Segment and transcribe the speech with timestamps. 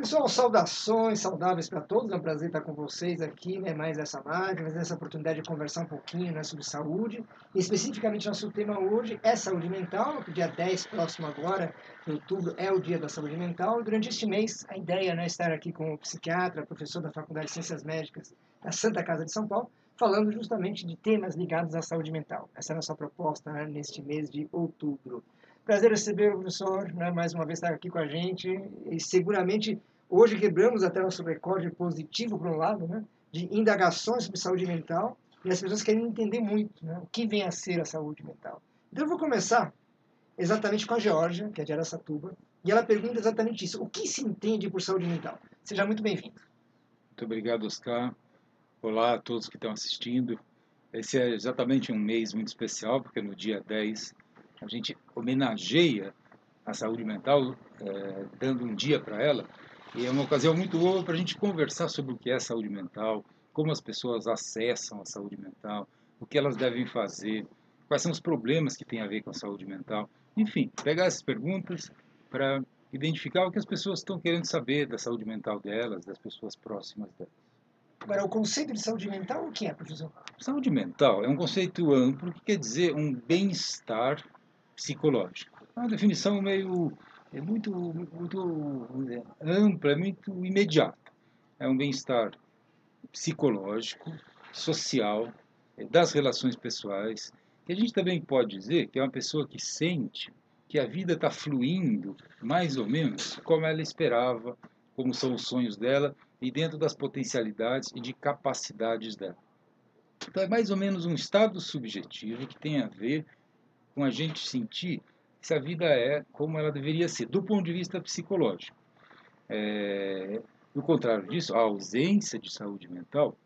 [0.00, 2.12] Pessoal, saudações saudáveis para todos.
[2.12, 5.48] É um prazer estar com vocês aqui, né, mais essa live, mais essa oportunidade de
[5.48, 7.24] conversar um pouquinho né, sobre saúde.
[7.52, 10.22] E especificamente nosso tema hoje é saúde mental.
[10.32, 11.74] Dia 10, próximo agora,
[12.06, 13.80] de outubro, é o dia da saúde mental.
[13.80, 17.10] E durante este mês, a ideia né, é estar aqui com o psiquiatra, professor da
[17.10, 21.74] Faculdade de Ciências Médicas da Santa Casa de São Paulo, falando justamente de temas ligados
[21.74, 22.48] à saúde mental.
[22.54, 25.24] Essa é a nossa proposta né, neste mês de outubro.
[25.68, 28.48] Prazer receber o professor, né, mais uma vez estar aqui com a gente.
[28.90, 29.78] E seguramente
[30.08, 35.18] hoje quebramos até nosso recorde positivo, por um lado, né, de indagações sobre saúde mental.
[35.44, 38.62] E as pessoas querem entender muito né, o que vem a ser a saúde mental.
[38.90, 39.70] Então eu vou começar
[40.38, 42.34] exatamente com a Georgia, que é de Aracatuba,
[42.64, 45.38] e ela pergunta exatamente isso: o que se entende por saúde mental?
[45.62, 46.40] Seja muito bem-vindo.
[47.10, 48.14] Muito obrigado, Oscar.
[48.80, 50.40] Olá a todos que estão assistindo.
[50.94, 54.14] Esse é exatamente um mês muito especial, porque no dia 10
[54.60, 56.14] a gente homenageia
[56.64, 59.44] a saúde mental, é, dando um dia para ela,
[59.94, 62.68] e é uma ocasião muito boa para a gente conversar sobre o que é saúde
[62.68, 65.88] mental, como as pessoas acessam a saúde mental,
[66.20, 67.46] o que elas devem fazer,
[67.86, 70.08] quais são os problemas que têm a ver com a saúde mental.
[70.36, 71.90] Enfim, pegar essas perguntas
[72.30, 72.62] para
[72.92, 77.10] identificar o que as pessoas estão querendo saber da saúde mental delas, das pessoas próximas
[77.18, 77.32] delas.
[78.00, 80.12] Agora, o conceito de saúde mental, o que é, professor?
[80.38, 84.22] Saúde mental é um conceito amplo que quer dizer um bem-estar
[84.78, 85.66] psicológico.
[85.76, 86.96] É uma definição meio
[87.32, 88.88] é muito, muito
[89.42, 90.96] ampla, é muito imediata.
[91.58, 92.30] É um bem-estar
[93.12, 94.10] psicológico,
[94.52, 95.30] social,
[95.76, 97.32] é, das relações pessoais,
[97.66, 100.32] que a gente também pode dizer que é uma pessoa que sente
[100.68, 104.56] que a vida está fluindo mais ou menos como ela esperava,
[104.94, 109.36] como são os sonhos dela e dentro das potencialidades e de capacidades dela.
[110.28, 113.26] Então é mais ou menos um estado subjetivo que tem a ver
[113.98, 115.02] com a gente sentir
[115.42, 118.76] se a vida é como ela deveria ser, do ponto de vista psicológico.
[119.48, 120.40] É,
[120.72, 123.36] do contrário disso, a ausência de saúde mental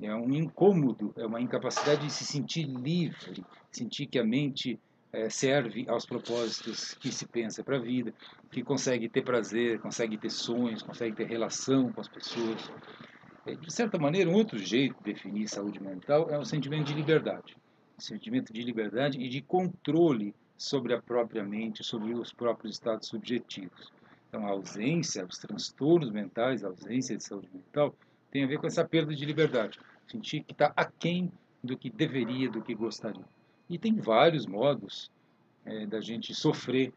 [0.00, 4.76] é um incômodo, é uma incapacidade de se sentir livre, sentir que a mente
[5.12, 8.12] é, serve aos propósitos que se pensa para a vida,
[8.50, 12.72] que consegue ter prazer, consegue ter sonhos, consegue ter relação com as pessoas.
[13.46, 16.94] É, de certa maneira, um outro jeito de definir saúde mental é o sentimento de
[16.94, 17.54] liberdade
[17.98, 23.92] sentimento de liberdade e de controle sobre a própria mente, sobre os próprios estados subjetivos.
[24.28, 27.94] Então, a ausência, os transtornos mentais, a ausência de saúde mental,
[28.30, 29.78] tem a ver com essa perda de liberdade.
[30.06, 31.30] Sentir que está aquém
[31.62, 33.24] do que deveria, do que gostaria.
[33.68, 35.10] E tem vários modos
[35.64, 36.92] é, da gente sofrer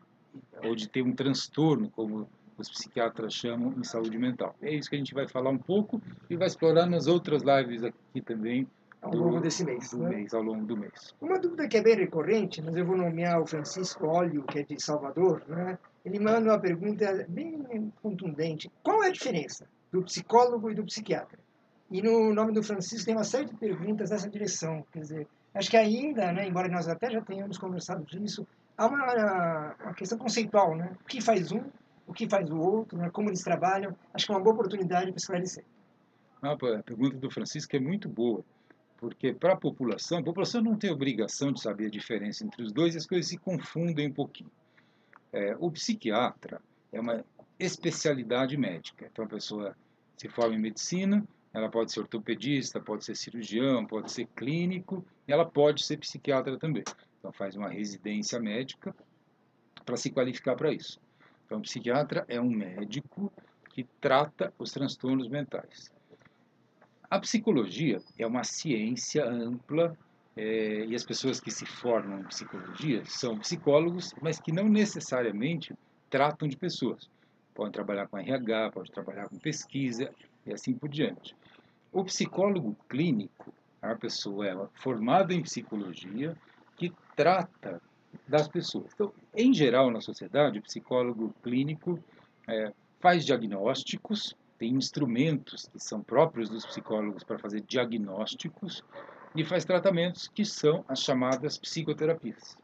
[0.63, 4.55] ou de ter um transtorno, como os psiquiatras chamam, em saúde mental.
[4.61, 7.83] É isso que a gente vai falar um pouco e vai explorar nas outras lives
[7.83, 8.67] aqui também,
[9.05, 9.91] ao longo desse mês.
[9.91, 10.09] Do né?
[10.09, 11.13] mês, ao longo do mês.
[11.21, 14.63] Uma dúvida que é bem recorrente, mas eu vou nomear o Francisco Óleo, que é
[14.63, 15.77] de Salvador, né?
[16.03, 18.71] ele manda uma pergunta bem contundente.
[18.83, 21.39] Qual é a diferença do psicólogo e do psiquiatra?
[21.89, 24.83] E no nome do Francisco tem uma série de perguntas nessa direção.
[24.91, 28.45] Quer dizer, acho que ainda, né, embora nós até já tenhamos conversado disso,
[28.75, 30.75] há uma, uma questão conceitual.
[30.75, 30.91] Né?
[31.03, 31.61] O que faz um,
[32.07, 33.09] o que faz o outro, né?
[33.11, 33.95] como eles trabalham.
[34.11, 35.63] Acho que é uma boa oportunidade para esclarecer.
[36.41, 38.43] Ah, a pergunta do Francisco é muito boa
[38.97, 42.71] porque para a população, a população não tem obrigação de saber a diferença entre os
[42.71, 44.51] dois e as coisas se confundem um pouquinho.
[45.31, 46.61] É, o psiquiatra
[46.91, 47.23] é uma
[47.59, 49.09] especialidade médica.
[49.11, 49.75] Então a pessoa
[50.17, 55.31] se forma em medicina, ela pode ser ortopedista, pode ser cirurgião, pode ser clínico, e
[55.31, 56.83] ela pode ser psiquiatra também.
[57.19, 58.95] Então faz uma residência médica
[59.85, 60.99] para se qualificar para isso.
[61.45, 63.31] Então o psiquiatra é um médico
[63.69, 65.91] que trata os transtornos mentais.
[67.15, 69.97] A psicologia é uma ciência ampla
[70.35, 75.73] é, e as pessoas que se formam em psicologia são psicólogos, mas que não necessariamente
[76.09, 77.09] tratam de pessoas.
[77.53, 80.11] Podem trabalhar com RH, podem trabalhar com pesquisa
[80.45, 81.33] e assim por diante.
[81.89, 86.35] O psicólogo clínico é uma pessoa formada em psicologia
[86.75, 87.81] que trata
[88.27, 88.91] das pessoas.
[88.93, 91.97] Então, em geral, na sociedade, o psicólogo clínico
[92.45, 98.83] é, faz diagnósticos tem instrumentos que são próprios dos psicólogos para fazer diagnósticos
[99.35, 102.57] e faz tratamentos que são as chamadas psicoterapias.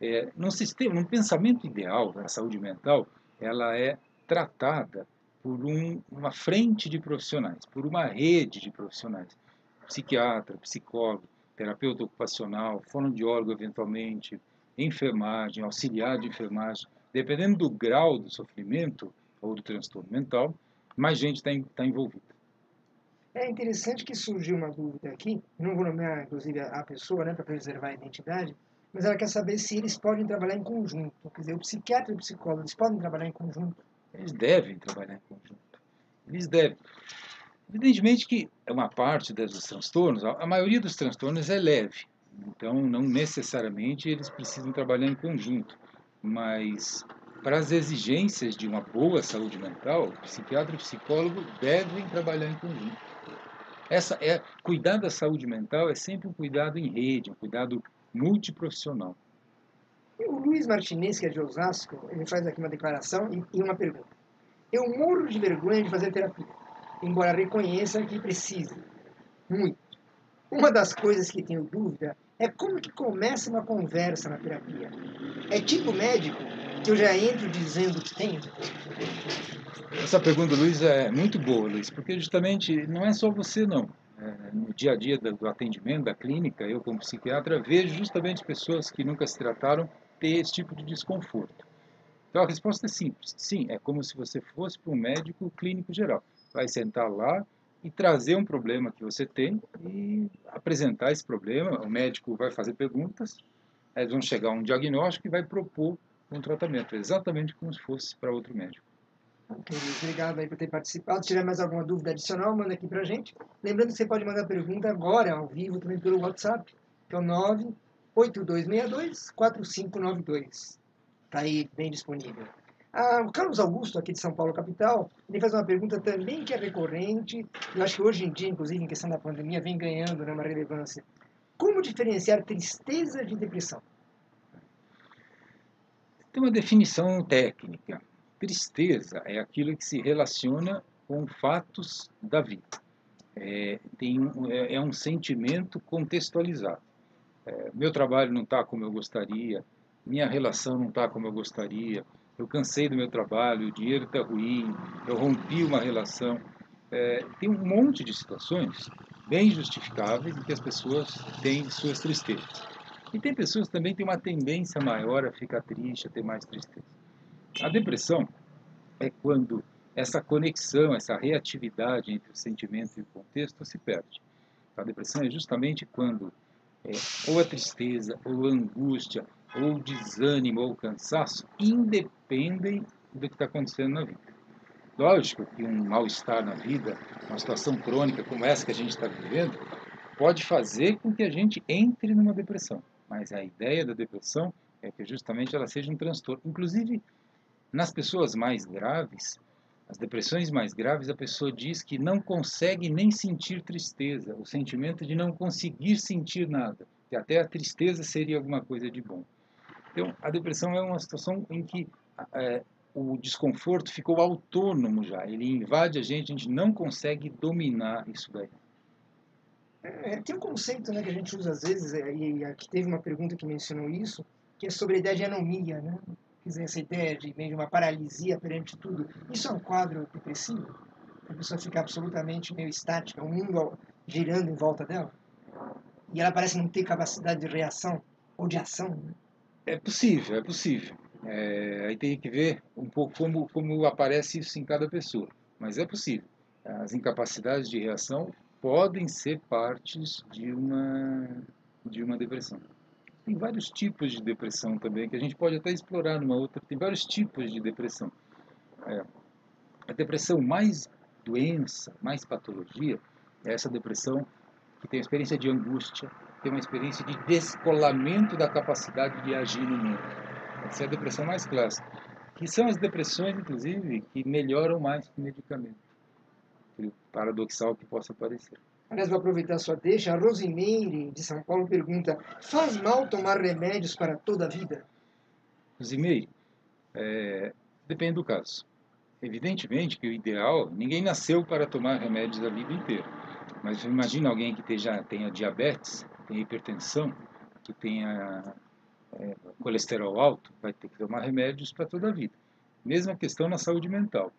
[0.00, 3.06] É, num sistema, num pensamento ideal da saúde mental,
[3.40, 5.06] ela é tratada
[5.42, 9.28] por um, uma frente de profissionais, por uma rede de profissionais,
[9.86, 11.24] psiquiatra, psicólogo,
[11.56, 14.40] terapeuta ocupacional, fonoaudiólogo eventualmente,
[14.76, 20.54] enfermagem, auxiliar de enfermagem, dependendo do grau do sofrimento ou do transtorno mental,
[20.98, 22.22] mais gente está tá envolvida.
[23.34, 27.44] É interessante que surgiu uma dúvida aqui, não vou nomear inclusive a pessoa né, para
[27.44, 28.54] preservar a identidade,
[28.92, 31.12] mas ela quer saber se eles podem trabalhar em conjunto.
[31.32, 33.76] Quer dizer, o psiquiatra e o psicólogo, eles podem trabalhar em conjunto?
[34.12, 35.80] Eles devem trabalhar em conjunto.
[36.26, 36.76] Eles devem.
[37.68, 42.06] Evidentemente que é uma parte dos transtornos, a maioria dos transtornos é leve,
[42.46, 45.78] então não necessariamente eles precisam trabalhar em conjunto,
[46.22, 47.04] mas
[47.42, 52.96] para as exigências de uma boa saúde mental, psiquiatra e psicólogo devem trabalhar em conjunto.
[53.88, 57.82] Essa é cuidar da saúde mental é sempre um cuidado em rede, um cuidado
[58.12, 59.16] multiprofissional.
[60.18, 64.06] O Luiz Martinez, que é de Osasco, ele faz aqui uma declaração e uma pergunta.
[64.72, 66.58] Eu morro de vergonha de fazer terapia
[67.02, 68.74] embora reconheça que precise
[69.48, 69.78] muito.
[70.50, 74.90] Uma das coisas que tenho dúvida é como que começa uma conversa na terapia.
[75.50, 76.38] É tipo médico
[76.82, 78.40] que eu já entro dizendo que tenho?
[80.02, 83.88] Essa pergunta, Luiz, é muito boa, Luiz, porque justamente não é só você, não.
[84.18, 88.90] É, no dia a dia do atendimento, da clínica, eu como psiquiatra vejo justamente pessoas
[88.90, 89.88] que nunca se trataram
[90.18, 91.66] ter esse tipo de desconforto.
[92.30, 93.34] Então a resposta é simples.
[93.36, 96.22] Sim, é como se você fosse para um médico clínico geral
[96.52, 97.46] vai sentar lá
[97.82, 101.80] e trazer um problema que você tem e apresentar esse problema.
[101.80, 103.38] O médico vai fazer perguntas,
[103.94, 105.96] eles vão chegar a um diagnóstico e vai propor
[106.30, 108.86] um tratamento, exatamente como se fosse para outro médico.
[109.48, 111.22] Ok, obrigado aí por ter participado.
[111.22, 113.34] Se tiver mais alguma dúvida adicional, manda aqui para a gente.
[113.62, 116.70] Lembrando que você pode mandar pergunta agora, ao vivo, também pelo WhatsApp,
[117.08, 117.22] que é o
[118.14, 120.78] 98262-4592.
[121.24, 122.46] Está aí bem disponível.
[122.92, 126.52] Ah, o Carlos Augusto, aqui de São Paulo, capital, ele faz uma pergunta também que
[126.52, 130.24] é recorrente, eu acho que hoje em dia, inclusive em questão da pandemia, vem ganhando
[130.24, 131.04] né, uma relevância.
[131.56, 133.80] Como diferenciar tristeza de depressão?
[136.38, 138.00] Tem uma definição técnica.
[138.38, 142.62] Tristeza é aquilo que se relaciona com fatos da vida.
[143.34, 146.80] É, tem é, é um sentimento contextualizado.
[147.44, 149.64] É, meu trabalho não está como eu gostaria,
[150.06, 152.04] minha relação não está como eu gostaria,
[152.38, 154.72] eu cansei do meu trabalho, o dinheiro está ruim,
[155.08, 156.38] eu rompi uma relação.
[156.92, 158.88] É, tem um monte de situações
[159.26, 162.77] bem justificáveis em que as pessoas têm suas tristezas.
[163.12, 166.44] E tem pessoas que também têm uma tendência maior a ficar triste, a ter mais
[166.44, 166.86] tristeza.
[167.62, 168.28] A depressão
[169.00, 169.64] é quando
[169.96, 174.20] essa conexão, essa reatividade entre o sentimento e o contexto se perde.
[174.76, 176.32] A depressão é justamente quando
[176.84, 176.92] é,
[177.30, 179.24] ou a tristeza, ou a angústia,
[179.56, 184.20] ou desânimo ou cansaço independem do que está acontecendo na vida.
[184.96, 189.06] Lógico que um mal-estar na vida, uma situação crônica como essa que a gente está
[189.08, 189.58] vivendo,
[190.16, 192.82] pode fazer com que a gente entre numa depressão.
[193.08, 194.52] Mas a ideia da depressão
[194.82, 196.42] é que justamente ela seja um transtorno.
[196.44, 197.02] Inclusive,
[197.72, 199.38] nas pessoas mais graves,
[199.88, 205.04] as depressões mais graves, a pessoa diz que não consegue nem sentir tristeza, o sentimento
[205.06, 209.24] de não conseguir sentir nada, que até a tristeza seria alguma coisa de bom.
[209.92, 211.88] Então, a depressão é uma situação em que
[212.34, 212.62] é,
[212.94, 218.30] o desconforto ficou autônomo já, ele invade a gente, a gente não consegue dominar isso
[218.30, 218.50] daí.
[220.02, 222.86] É, tem um conceito né, que a gente usa às vezes, é, e aqui teve
[222.86, 224.24] uma pergunta que mencionou isso,
[224.58, 225.98] que é sobre a ideia de anomia, né?
[226.42, 229.08] Quer dizer, essa ideia de meio de uma paralisia perante tudo.
[229.32, 230.74] Isso é um quadro depressivo?
[231.28, 235.12] A pessoa fica absolutamente meio estática, o mundo girando em volta dela?
[236.12, 238.00] E ela parece não ter capacidade de reação
[238.36, 239.12] ou de ação, né?
[239.66, 240.96] É possível, é possível.
[241.26, 245.28] É, aí tem que ver um pouco como, como aparece isso em cada pessoa.
[245.58, 246.26] Mas é possível.
[246.64, 251.28] As incapacidades de reação podem ser partes de uma,
[251.84, 252.60] de uma depressão.
[253.24, 256.62] Tem vários tipos de depressão também, que a gente pode até explorar numa outra.
[256.66, 258.10] Tem vários tipos de depressão.
[258.86, 259.04] É,
[259.86, 260.88] a depressão mais
[261.24, 262.98] doença, mais patologia,
[263.44, 264.26] é essa depressão
[264.80, 266.10] que tem a experiência de angústia,
[266.42, 269.98] tem uma experiência de descolamento da capacidade de agir no mundo.
[270.66, 271.86] Essa é a depressão mais clássica.
[272.36, 275.87] Que são as depressões, inclusive, que melhoram mais com medicamento.
[277.12, 278.58] Paradoxal que possa parecer.
[278.90, 280.12] Aliás, vou aproveitar a sua deixa.
[280.12, 284.84] A Rosimeire, de São Paulo, pergunta: faz mal tomar remédios para toda a vida?
[285.78, 286.28] Rosimeire,
[286.94, 287.52] é,
[287.86, 288.64] depende do caso.
[289.20, 293.04] Evidentemente que o ideal, ninguém nasceu para tomar remédios a vida inteira.
[293.62, 297.12] Mas imagina alguém que tenha, tenha diabetes, tem hipertensão,
[297.64, 298.54] que tenha
[299.14, 302.34] é, colesterol alto, vai ter que tomar remédios para toda a vida.
[302.84, 304.32] Mesma questão na saúde mental.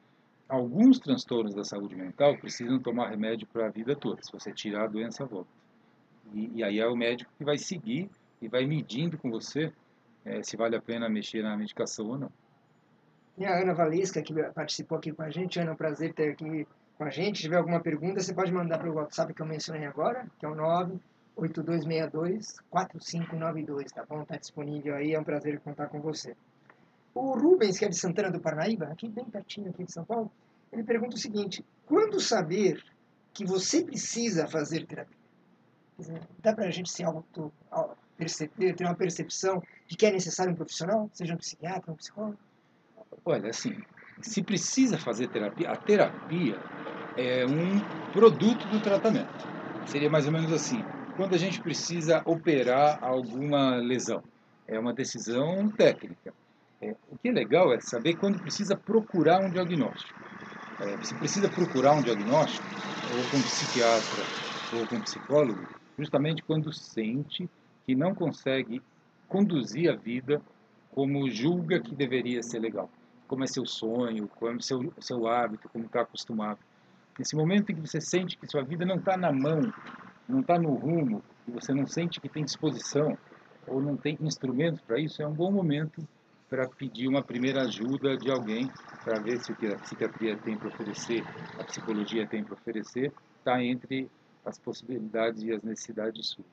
[0.49, 4.85] Alguns transtornos da saúde mental precisam tomar remédio para a vida toda, se você tirar
[4.85, 5.49] a doença, volta.
[6.33, 8.09] E, e aí é o médico que vai seguir
[8.41, 9.71] e vai medindo com você
[10.25, 12.31] é, se vale a pena mexer na medicação ou não.
[13.37, 15.59] E a Ana Valesca, que participou aqui com a gente.
[15.59, 17.37] Ana, é um prazer ter aqui com a gente.
[17.37, 20.45] Se tiver alguma pergunta, você pode mandar para o WhatsApp que eu mencionei agora, que
[20.45, 20.99] é o 9
[21.37, 24.23] 8262 4592, tá bom?
[24.23, 26.35] Está disponível aí, é um prazer contar com você.
[27.13, 30.31] O Rubens, que é de Santana do Parnaíba, aqui bem pertinho aqui de São Paulo,
[30.71, 32.83] ele pergunta o seguinte: quando saber
[33.33, 35.17] que você precisa fazer terapia?
[35.97, 36.91] Dizer, dá para a gente
[38.17, 42.37] perceber, ter uma percepção de que é necessário um profissional, seja um psiquiatra, um psicólogo?
[43.25, 43.75] Olha, assim,
[44.21, 46.57] se precisa fazer terapia, a terapia
[47.17, 49.47] é um produto do tratamento.
[49.87, 50.83] Seria mais ou menos assim:
[51.15, 54.23] quando a gente precisa operar alguma lesão,
[54.67, 56.33] é uma decisão técnica.
[57.21, 60.17] Que é legal é saber quando precisa procurar um diagnóstico.
[60.79, 62.65] É, você precisa procurar um diagnóstico,
[63.11, 64.25] ou com um psiquiatra,
[64.71, 67.49] ou com um psicólogo, justamente quando sente
[67.85, 68.81] que não consegue
[69.27, 70.41] conduzir a vida
[70.91, 72.89] como julga que deveria ser legal.
[73.27, 76.59] Como é seu sonho, como é seu, seu hábito, como está acostumado.
[77.17, 79.61] Nesse momento em que você sente que sua vida não está na mão,
[80.27, 83.17] não está no rumo, e você não sente que tem disposição,
[83.67, 86.01] ou não tem instrumentos para isso, é um bom momento
[86.49, 88.69] para pedir uma primeira ajuda de alguém
[89.03, 91.23] para ver se o que a psiquiatria tem para oferecer,
[91.59, 94.09] a psicologia tem para oferecer, está entre
[94.43, 96.47] as possibilidades e as necessidades suas.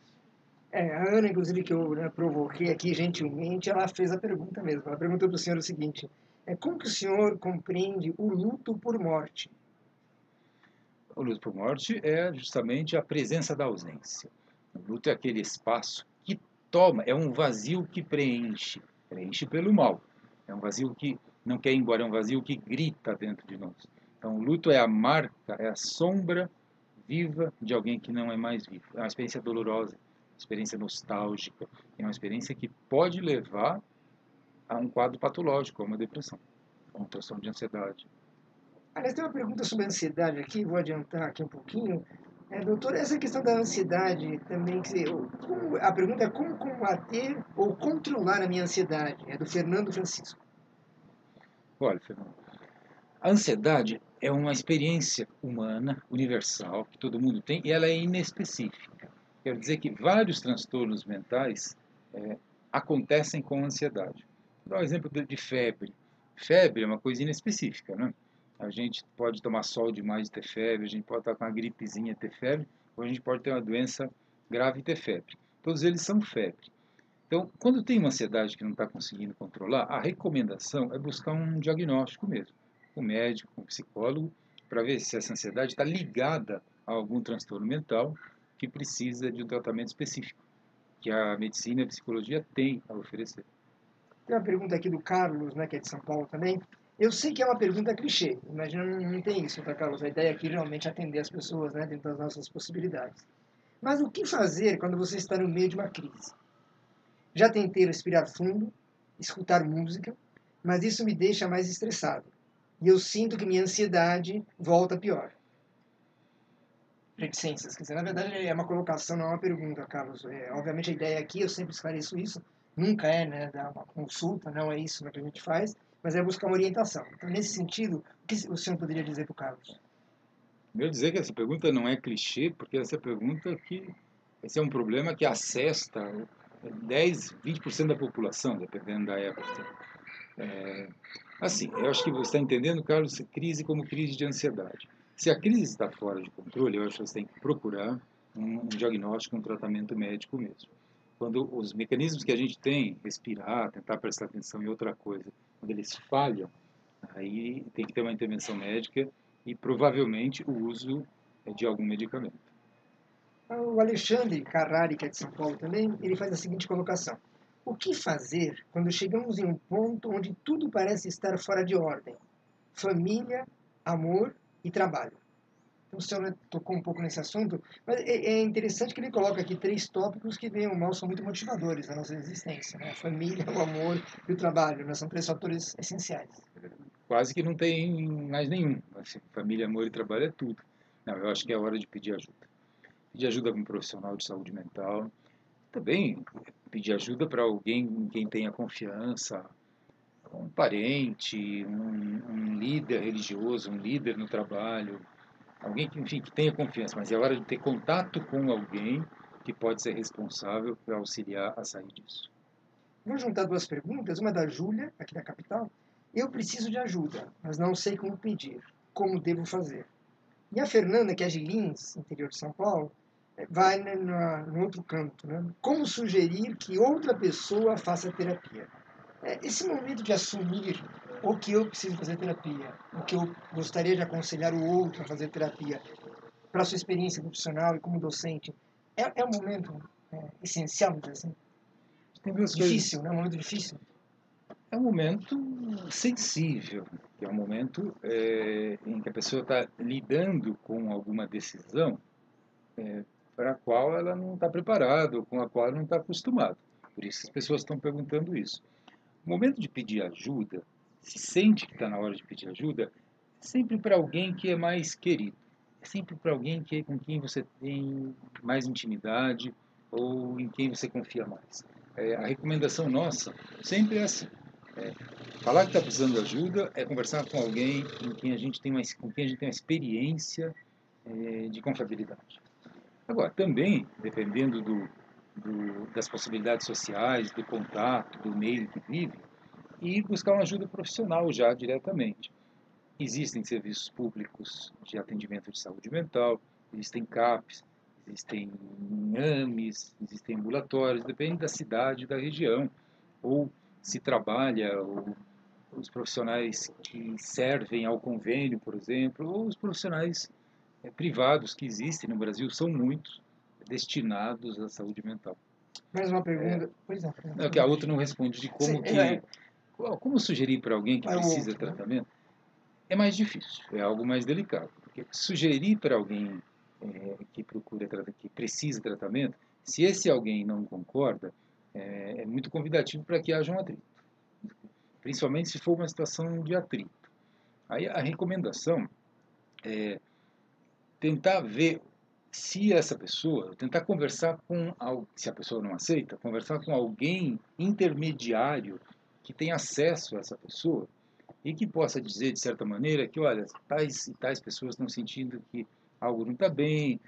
[0.70, 4.82] É, a Ana, inclusive, que eu né, provoquei aqui gentilmente, ela fez a pergunta mesmo.
[4.86, 6.10] Ela perguntou para o senhor o seguinte:
[6.44, 9.50] é, como que o senhor compreende o luto por morte?
[11.14, 14.28] O luto por morte é justamente a presença da ausência.
[14.74, 16.38] O luto é aquele espaço que
[16.70, 20.00] toma, é um vazio que preenche preenche pelo mal.
[20.46, 23.56] É um vazio que não quer ir embora, é um vazio que grita dentro de
[23.56, 23.74] nós.
[24.18, 26.50] Então, o luto é a marca, é a sombra
[27.06, 28.84] viva de alguém que não é mais vivo.
[28.94, 33.80] É uma experiência dolorosa, uma experiência nostálgica, é uma experiência que pode levar
[34.68, 36.38] a um quadro patológico, a uma depressão,
[36.92, 38.06] a uma transtorno de ansiedade.
[38.94, 42.04] Aliás, tem uma pergunta sobre ansiedade aqui, vou adiantar aqui um pouquinho.
[42.50, 44.80] É, doutor, essa questão da ansiedade também,
[45.40, 49.24] como, a pergunta é como combater ou controlar a minha ansiedade?
[49.26, 50.38] É do Fernando Francisco.
[51.80, 52.32] Olha, Fernando,
[53.20, 59.10] a ansiedade é uma experiência humana, universal, que todo mundo tem, e ela é inespecífica.
[59.42, 61.76] Quer dizer que vários transtornos mentais
[62.14, 62.36] é,
[62.72, 64.24] acontecem com ansiedade.
[64.64, 65.92] Vou dar um exemplo de febre.
[66.36, 68.14] Febre é uma coisa inespecífica, né?
[68.58, 71.50] A gente pode tomar sol demais e ter febre, a gente pode estar com uma
[71.50, 74.10] gripezinha e ter febre, ou a gente pode ter uma doença
[74.50, 75.36] grave e ter febre.
[75.62, 76.70] Todos eles são febre.
[77.26, 81.58] Então, quando tem uma ansiedade que não está conseguindo controlar, a recomendação é buscar um
[81.58, 82.54] diagnóstico mesmo,
[82.96, 84.32] um médico, um psicólogo,
[84.68, 88.14] para ver se essa ansiedade está ligada a algum transtorno mental
[88.56, 90.40] que precisa de um tratamento específico,
[91.00, 93.44] que a medicina e a psicologia têm a oferecer.
[94.24, 96.60] Tem uma pergunta aqui do Carlos, né, que é de São Paulo também.
[96.98, 100.02] Eu sei que é uma pergunta clichê, imagina não, não tem isso, tá, Carlos?
[100.02, 103.22] A ideia aqui é realmente atender as pessoas né, dentro das nossas possibilidades.
[103.82, 106.32] Mas o que fazer quando você está no meio de uma crise?
[107.34, 108.72] Já tentei respirar fundo,
[109.20, 110.16] escutar música,
[110.64, 112.24] mas isso me deixa mais estressado.
[112.80, 115.30] E eu sinto que minha ansiedade volta pior.
[117.18, 120.24] Reticências, quer dizer, na verdade é uma colocação, não é uma pergunta, Carlos.
[120.24, 122.42] É, obviamente a ideia aqui, eu sempre esclareço isso,
[122.74, 125.76] nunca é né, dar uma consulta, não é isso que a gente faz,
[126.06, 127.04] mas é buscar uma orientação.
[127.16, 129.80] Então, nesse sentido, o que o senhor poderia dizer para o Carlos?
[130.70, 133.92] Primeiro dizer que essa pergunta não é clichê, porque essa pergunta que
[134.40, 136.00] esse é um problema que acesta
[136.62, 139.66] 10, 20% da população, dependendo da época.
[140.38, 140.88] É,
[141.40, 144.88] assim, eu acho que você está entendendo, Carlos, crise como crise de ansiedade.
[145.16, 148.00] Se a crise está fora de controle, eu acho que você tem que procurar
[148.36, 150.70] um, um diagnóstico, um tratamento médico mesmo.
[151.18, 155.32] Quando os mecanismos que a gente tem, respirar, tentar prestar atenção em outra coisa,
[155.66, 156.48] quando eles falham,
[157.16, 159.08] aí tem que ter uma intervenção médica
[159.44, 161.04] e provavelmente o uso
[161.56, 162.38] de algum medicamento.
[163.48, 167.16] O Alexandre Carrari, que é de São Paulo também, ele faz a seguinte colocação.
[167.64, 172.14] O que fazer quando chegamos em um ponto onde tudo parece estar fora de ordem?
[172.72, 173.44] Família,
[173.84, 175.16] amor e trabalho
[175.92, 179.56] o senhor tocou um pouco nesse assunto, mas é, é interessante que ele coloca aqui
[179.56, 182.78] três tópicos que, bem ou mal, são muito motivadores da nossa existência.
[182.78, 182.90] Né?
[182.90, 184.94] A família, o amor e o trabalho, né?
[184.94, 186.28] são três fatores essenciais.
[187.08, 188.80] Quase que não tem mais nenhum.
[188.96, 190.62] Assim, família, amor e trabalho é tudo.
[191.04, 192.48] Não, eu acho que é hora de pedir ajuda.
[193.12, 195.10] Pedir ajuda para um profissional de saúde mental.
[195.70, 196.24] Também
[196.70, 199.44] pedir ajuda para alguém em quem tenha confiança,
[200.32, 205.00] um parente, um, um líder religioso, um líder no trabalho,
[205.60, 209.04] alguém que, enfim, que tenha confiança, mas é hora de ter contato com alguém
[209.44, 212.30] que pode ser responsável para auxiliar a sair disso.
[213.04, 215.70] Vou juntar duas perguntas, uma da Júlia, aqui da capital.
[216.12, 218.60] Eu preciso de ajuda, mas não sei como pedir.
[218.92, 219.86] Como devo fazer?
[220.52, 222.90] E a Fernanda, que é de Lins, interior de São Paulo,
[223.50, 225.26] vai no, no outro canto.
[225.26, 225.44] Né?
[225.60, 228.66] Como sugerir que outra pessoa faça terapia?
[229.22, 230.82] É, esse momento de assumir
[231.22, 235.04] o que eu preciso fazer terapia, o que eu gostaria de aconselhar o outro a
[235.04, 235.80] fazer terapia,
[236.52, 238.54] para sua experiência profissional e como docente,
[238.96, 239.78] é, é um momento
[240.12, 241.36] é, essencial, vamos dizer assim?
[242.22, 243.02] Tem duas Difícil, coisas.
[243.02, 243.10] né?
[243.10, 243.78] Um momento difícil.
[244.70, 246.86] É um momento sensível,
[247.20, 251.98] é um momento é, em que a pessoa está lidando com alguma decisão
[252.76, 253.04] é,
[253.36, 256.56] para a qual ela não está preparada, com a qual ela não está acostumada.
[256.94, 258.62] Por isso as pessoas estão perguntando isso.
[259.24, 260.62] O momento de pedir ajuda,
[261.06, 262.90] se sente que está na hora de pedir ajuda, é
[263.40, 265.36] sempre para alguém que é mais querido.
[265.80, 269.54] É sempre para alguém que, com quem você tem mais intimidade
[269.90, 271.64] ou em quem você confia mais.
[271.96, 273.32] É, a recomendação nossa
[273.62, 274.26] sempre é assim.
[274.76, 274.92] É,
[275.42, 278.72] falar que está precisando de ajuda é conversar com alguém em quem a gente tem
[278.72, 280.54] uma, com quem a gente tem uma experiência
[281.06, 282.40] é, de confiabilidade.
[283.08, 284.88] Agora, também, dependendo do,
[285.36, 289.14] do, das possibilidades sociais, do contato, do meio que vive,
[289.80, 292.30] e buscar uma ajuda profissional já diretamente.
[292.98, 296.40] Existem serviços públicos de atendimento de saúde mental,
[296.72, 297.62] existem CAPs,
[298.06, 298.50] existem
[299.16, 302.70] AMES, existem ambulatórios, depende da cidade, da região,
[303.22, 303.50] ou
[303.82, 305.14] se trabalha, ou
[305.72, 310.30] os profissionais que servem ao convênio, por exemplo, ou os profissionais
[310.82, 313.20] é, privados que existem no Brasil, são muitos,
[313.68, 315.36] destinados à saúde mental.
[315.92, 316.64] Mais uma pergunta.
[316.64, 317.12] É, pois é.
[317.36, 318.98] Não, que a outra não responde de como Sim, que...
[318.98, 319.22] é.
[319.76, 321.58] Como sugerir para alguém que É precisa de né?
[321.58, 322.06] tratamento?
[322.88, 324.70] É mais difícil, é algo mais delicado.
[324.82, 326.40] Porque sugerir para alguém
[326.80, 327.86] é, que procura
[328.18, 331.32] que precisa de tratamento, se esse alguém não concorda,
[331.74, 333.82] é, é muito convidativo para que haja um atrito.
[335.02, 336.90] Principalmente se for uma situação de atrito.
[337.68, 338.88] Aí a recomendação
[339.64, 340.00] é
[341.00, 341.80] tentar ver
[342.30, 344.74] se essa pessoa, tentar conversar com,
[345.14, 348.80] se a pessoa não aceita, conversar com alguém intermediário
[349.26, 350.86] que tenha acesso a essa pessoa
[351.44, 355.42] e que possa dizer, de certa maneira, que, olha, tais e tais pessoas estão sentindo
[355.50, 355.66] que
[356.00, 357.00] algo não está bem,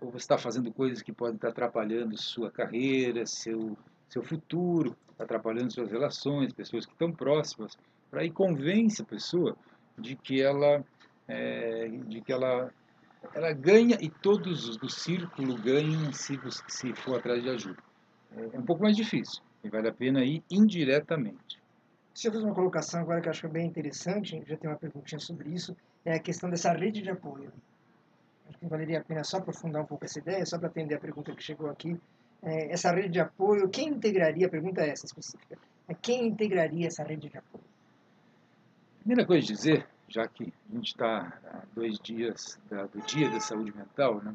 [0.00, 3.76] ou você está fazendo coisas que podem estar atrapalhando sua carreira, seu,
[4.08, 7.76] seu futuro, atrapalhando suas relações, pessoas que estão próximas,
[8.08, 9.56] para aí convence a pessoa
[9.98, 10.84] de que ela,
[11.26, 12.72] é, de que ela,
[13.34, 17.82] ela ganha e todos os do círculo ganham se, se for atrás de ajuda.
[18.36, 21.63] É, é um pouco mais difícil e vale a pena ir indiretamente.
[22.22, 25.18] Eu fazer uma colocação agora que eu acho é bem interessante, já tem uma perguntinha
[25.18, 27.52] sobre isso, é a questão dessa rede de apoio.
[28.48, 31.00] Acho que valeria a pena só aprofundar um pouco essa ideia, só para atender a
[31.00, 32.00] pergunta que chegou aqui.
[32.42, 36.86] É, essa rede de apoio, quem integraria, a pergunta é essa específica, é quem integraria
[36.86, 37.64] essa rede de apoio?
[39.00, 43.28] Primeira coisa a dizer, já que a gente está há dois dias da- do Dia
[43.28, 44.34] da Saúde Mental, né?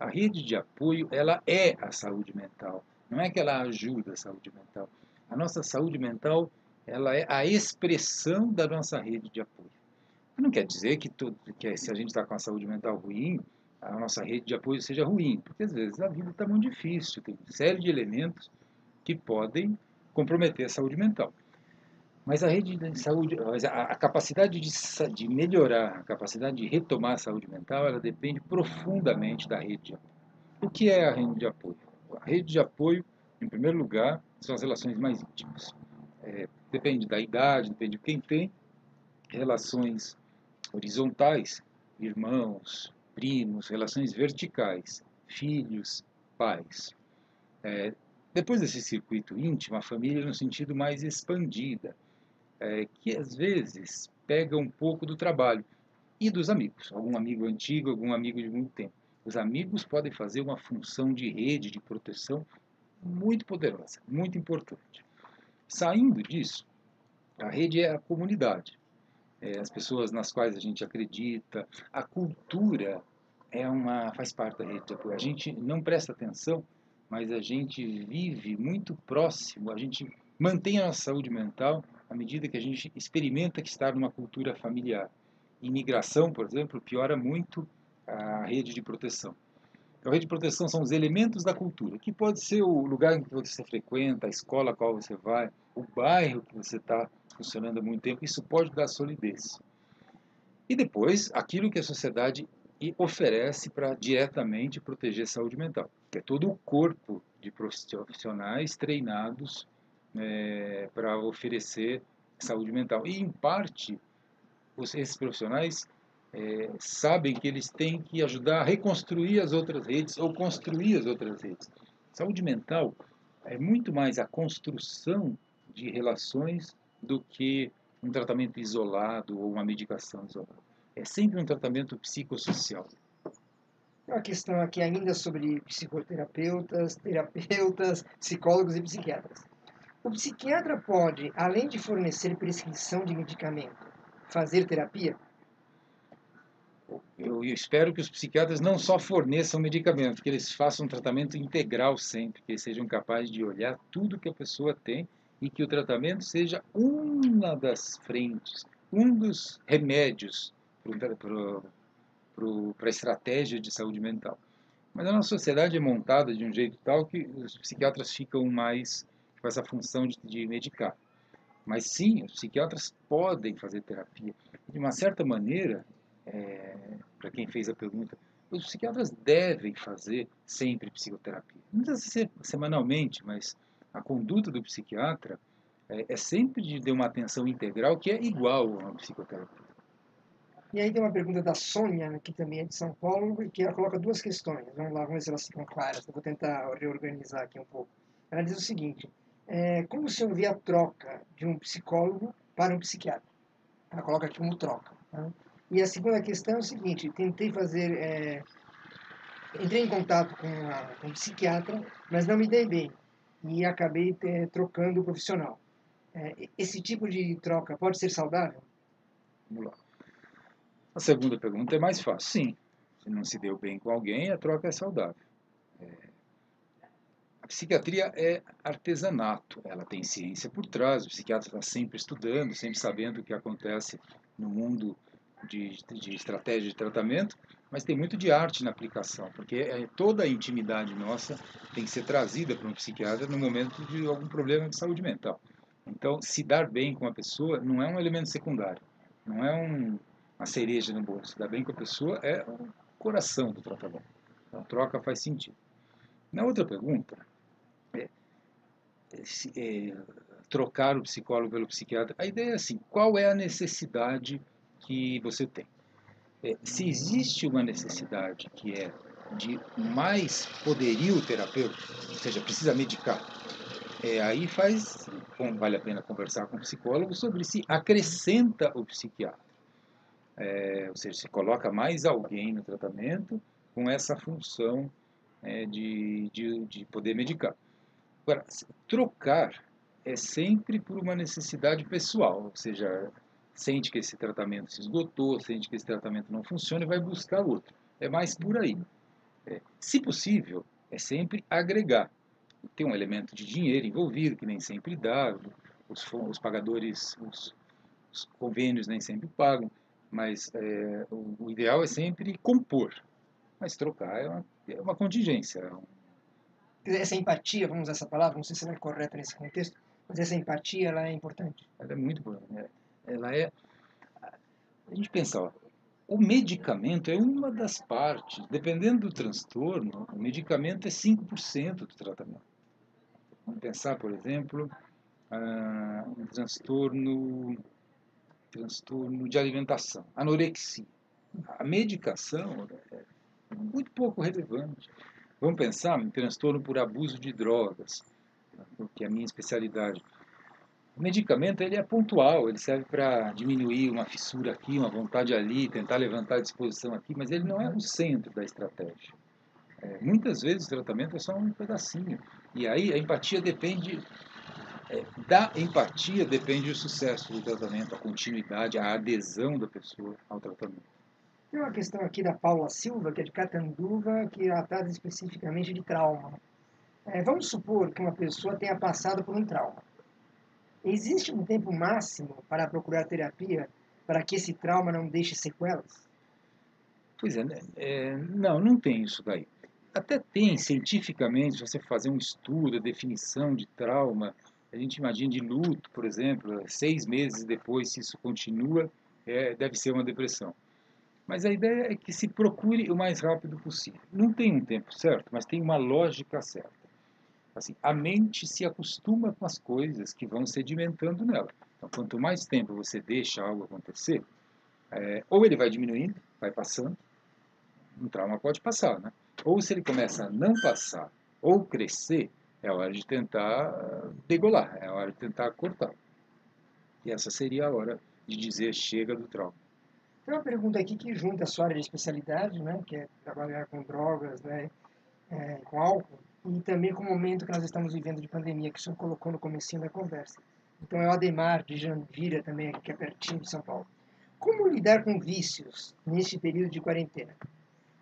[0.00, 2.82] a rede de apoio ela é a saúde mental.
[3.08, 4.88] Não é que ela ajuda a saúde mental.
[5.28, 6.50] A nossa saúde mental
[6.90, 9.70] ela é a expressão da nossa rede de apoio.
[10.36, 13.38] Não quer dizer que, tudo, que se a gente está com a saúde mental ruim,
[13.80, 17.22] a nossa rede de apoio seja ruim, porque às vezes a vida está muito difícil,
[17.22, 18.50] tem uma série de elementos
[19.04, 19.78] que podem
[20.12, 21.32] comprometer a saúde mental.
[22.24, 24.70] Mas a rede de saúde, a, capacidade de,
[25.14, 29.94] de melhorar, a capacidade de retomar a saúde mental, ela depende profundamente da rede de
[29.94, 30.14] apoio.
[30.62, 31.76] O que é a rede de apoio?
[32.20, 33.04] A rede de apoio,
[33.40, 35.74] em primeiro lugar, são as relações mais íntimas.
[36.22, 38.50] É, depende da idade, depende de quem tem
[39.28, 40.16] relações
[40.72, 41.62] horizontais,
[41.98, 46.04] irmãos, primos, relações verticais, filhos,
[46.36, 46.94] pais.
[47.62, 47.92] É,
[48.32, 51.96] depois desse circuito íntimo, a família no sentido mais expandida,
[52.58, 55.64] é, que às vezes pega um pouco do trabalho
[56.20, 58.92] e dos amigos, algum amigo antigo, algum amigo de muito tempo.
[59.24, 62.46] Os amigos podem fazer uma função de rede de proteção
[63.02, 65.04] muito poderosa, muito importante.
[65.70, 66.66] Saindo disso,
[67.38, 68.76] a rede é a comunidade,
[69.40, 73.00] é as pessoas nas quais a gente acredita, a cultura
[73.52, 75.14] é uma faz parte da rede de apoio.
[75.14, 76.64] A gente não presta atenção,
[77.08, 82.48] mas a gente vive muito próximo, a gente mantém a nossa saúde mental à medida
[82.48, 85.08] que a gente experimenta que está numa cultura familiar.
[85.62, 87.64] Imigração, por exemplo, piora muito
[88.08, 89.36] a rede de proteção.
[90.04, 93.22] A rede de proteção são os elementos da cultura, que pode ser o lugar em
[93.22, 97.78] que você frequenta, a escola a qual você vai, o bairro que você está funcionando
[97.78, 98.24] há muito tempo.
[98.24, 99.60] Isso pode dar solidez.
[100.68, 102.48] E depois, aquilo que a sociedade
[102.96, 109.66] oferece para diretamente proteger a saúde mental, que é todo o corpo de profissionais treinados
[110.16, 112.02] é, para oferecer
[112.38, 113.06] saúde mental.
[113.06, 113.98] E, em parte,
[114.76, 115.86] os, esses profissionais
[116.32, 121.06] é, sabem que eles têm que ajudar a reconstruir as outras redes ou construir as
[121.06, 121.70] outras redes.
[122.12, 122.94] Saúde mental
[123.44, 125.36] é muito mais a construção
[125.74, 127.70] de relações do que
[128.02, 130.62] um tratamento isolado ou uma medicação isolada.
[130.94, 132.86] É sempre um tratamento psicossocial.
[134.06, 139.44] Uma questão aqui ainda sobre psicoterapeutas, terapeutas, psicólogos e psiquiatras.
[140.02, 143.86] O psiquiatra pode, além de fornecer prescrição de medicamento,
[144.28, 145.16] fazer terapia?
[147.18, 151.96] Eu espero que os psiquiatras não só forneçam medicamento, que eles façam um tratamento integral
[151.96, 155.08] sempre, que eles sejam capazes de olhar tudo que a pessoa tem
[155.40, 160.52] e que o tratamento seja uma das frentes, um dos remédios
[162.76, 164.38] para a estratégia de saúde mental.
[164.92, 169.06] Mas a nossa sociedade é montada de um jeito tal que os psiquiatras ficam mais
[169.40, 170.96] com essa função de, de medicar.
[171.64, 174.34] Mas sim, os psiquiatras podem fazer terapia.
[174.68, 175.84] De uma certa maneira,
[177.20, 178.16] para quem fez a pergunta,
[178.50, 181.60] os psiquiatras devem fazer sempre psicoterapia.
[181.72, 183.56] Não precisa ser semanalmente, mas
[183.94, 185.38] a conduta do psiquiatra
[185.88, 189.70] é, é sempre de ter uma atenção integral que é igual a uma psicoterapia.
[190.72, 193.62] E aí tem uma pergunta da Sônia, que também é de São Paulo, e que
[193.62, 194.64] ela coloca duas questões.
[194.76, 196.06] Vamos lá, vamos ver se elas ficam claras.
[196.06, 197.90] Vou tentar reorganizar aqui um pouco.
[198.30, 199.10] Ela diz o seguinte:
[199.48, 203.28] é, como se ouvir a troca de um psicólogo para um psiquiatra?
[203.90, 204.92] Ela coloca aqui como troca.
[205.10, 205.28] Tá?
[205.70, 207.92] E a segunda questão é o seguinte: tentei fazer.
[207.92, 208.42] É,
[209.60, 211.80] entrei em contato com, a, com um psiquiatra,
[212.10, 212.92] mas não me dei bem.
[213.44, 215.58] E acabei é, trocando o profissional.
[216.12, 218.60] É, esse tipo de troca pode ser saudável?
[219.48, 219.72] Vamos lá.
[220.94, 222.28] A segunda pergunta é mais fácil.
[222.28, 222.56] Sim,
[223.02, 225.14] se não se deu bem com alguém, a troca é saudável.
[225.78, 225.86] É,
[227.42, 232.78] a psiquiatria é artesanato, ela tem ciência por trás, o psiquiatra está sempre estudando, sempre
[232.78, 234.00] sabendo o que acontece
[234.36, 234.96] no mundo
[235.48, 237.36] de, de estratégia de tratamento,
[237.70, 241.36] mas tem muito de arte na aplicação, porque é, toda a intimidade nossa
[241.74, 245.40] tem que ser trazida para um psiquiatra no momento de algum problema de saúde mental.
[245.86, 248.82] Então, se dar bem com a pessoa não é um elemento secundário,
[249.24, 249.98] não é um,
[250.38, 251.38] uma cereja no bolso.
[251.38, 254.04] Dar bem com a pessoa é o coração do tratamento.
[254.48, 255.56] Então, troca faz sentido.
[256.32, 257.16] Na outra pergunta,
[257.94, 258.08] é,
[259.56, 259.96] é,
[260.48, 264.40] trocar o psicólogo pelo psiquiatra, a ideia é assim: qual é a necessidade
[264.80, 265.66] que você tem?
[266.42, 268.90] É, se existe uma necessidade que é
[269.36, 273.20] de mais poderio terapêutico, ou seja, precisa medicar,
[274.02, 275.06] é, aí faz,
[275.38, 279.38] bom, vale a pena conversar com o psicólogo sobre se acrescenta o psiquiatra.
[280.36, 283.40] É, ou seja, se coloca mais alguém no tratamento
[283.74, 284.90] com essa função
[285.42, 287.54] é, de, de, de poder medicar.
[288.26, 288.44] Agora,
[288.88, 289.62] trocar
[290.02, 293.10] é sempre por uma necessidade pessoal, ou seja,
[293.60, 297.40] sente que esse tratamento se esgotou, sente que esse tratamento não funciona e vai buscar
[297.40, 297.74] outro.
[298.00, 298.76] É mais por aí.
[299.46, 302.10] É, se possível, é sempre agregar
[302.76, 305.36] tem um elemento de dinheiro envolvido, que nem sempre dá,
[305.88, 307.54] os, os pagadores, os,
[308.12, 309.70] os, convênios nem sempre pagam,
[310.10, 312.94] mas é, o, o, ideal é sempre compor,
[313.58, 315.60] mas trocar é uma, é uma contingência.
[315.60, 315.82] É um...
[316.84, 320.18] Essa empatia, vamos usar essa palavra, não sei se ela é correta nesse contexto, mas
[320.18, 321.68] essa empatia ela é importante.
[321.78, 322.42] Ela é muito boa.
[322.50, 322.66] Né?
[323.06, 323.52] Ela é.
[324.22, 325.52] A gente pensa, ó,
[326.10, 328.44] o medicamento é uma das partes.
[328.50, 332.42] Dependendo do transtorno, o medicamento é 5% do tratamento.
[333.46, 334.70] Vamos pensar, por exemplo,
[335.30, 337.56] uh, um transtorno,
[338.50, 340.86] transtorno de alimentação, anorexia.
[341.58, 344.90] A medicação é muito pouco relevante.
[345.40, 348.02] Vamos pensar em transtorno por abuso de drogas,
[348.94, 350.02] que é a minha especialidade.
[350.96, 355.68] O medicamento ele é pontual, ele serve para diminuir uma fissura aqui, uma vontade ali,
[355.68, 359.14] tentar levantar a disposição aqui, mas ele não é o centro da estratégia.
[359.82, 362.18] É, muitas vezes o tratamento é só um pedacinho.
[362.54, 363.98] E aí a empatia depende,
[364.90, 370.38] é, da empatia depende o sucesso do tratamento, a continuidade, a adesão da pessoa ao
[370.38, 370.82] tratamento.
[371.50, 375.72] Tem uma questão aqui da Paula Silva, que é de Catanduva, que ela trata especificamente
[375.72, 376.32] de trauma.
[377.06, 379.82] É, vamos supor que uma pessoa tenha passado por um trauma.
[380.84, 383.68] Existe um tempo máximo para procurar terapia
[384.06, 386.08] para que esse trauma não deixe sequelas?
[387.18, 387.60] Pois é, né?
[387.76, 389.46] é, não, não tem isso daí.
[389.94, 394.34] Até tem, cientificamente, se você fazer um estudo, a definição de trauma,
[394.72, 398.90] a gente imagina de luto, por exemplo, seis meses depois, se isso continua,
[399.26, 400.54] é, deve ser uma depressão.
[401.26, 404.00] Mas a ideia é que se procure o mais rápido possível.
[404.12, 406.79] Não tem um tempo certo, mas tem uma lógica certa.
[407.60, 411.50] Assim, a mente se acostuma com as coisas que vão sedimentando nela.
[411.76, 414.24] Então, quanto mais tempo você deixa algo acontecer,
[414.90, 416.96] é, ou ele vai diminuindo, vai passando,
[418.00, 419.12] um trauma pode passar, né?
[419.44, 422.30] Ou se ele começa a não passar ou crescer,
[422.62, 425.92] é hora de tentar degolar, é hora de tentar cortar.
[427.04, 429.52] E essa seria a hora de dizer chega do trauma.
[430.24, 433.66] Tem uma pergunta aqui que junta a sua área de especialidade, né, que é trabalhar
[433.66, 434.70] com drogas, né,
[435.30, 438.78] é, com álcool, e também com o momento que nós estamos vivendo de pandemia, que
[438.78, 440.40] o senhor colocou no comecinho da conversa.
[440.82, 443.86] Então é o Ademar de Jandira também, que é pertinho de São Paulo.
[444.38, 447.34] Como lidar com vícios neste período de quarentena?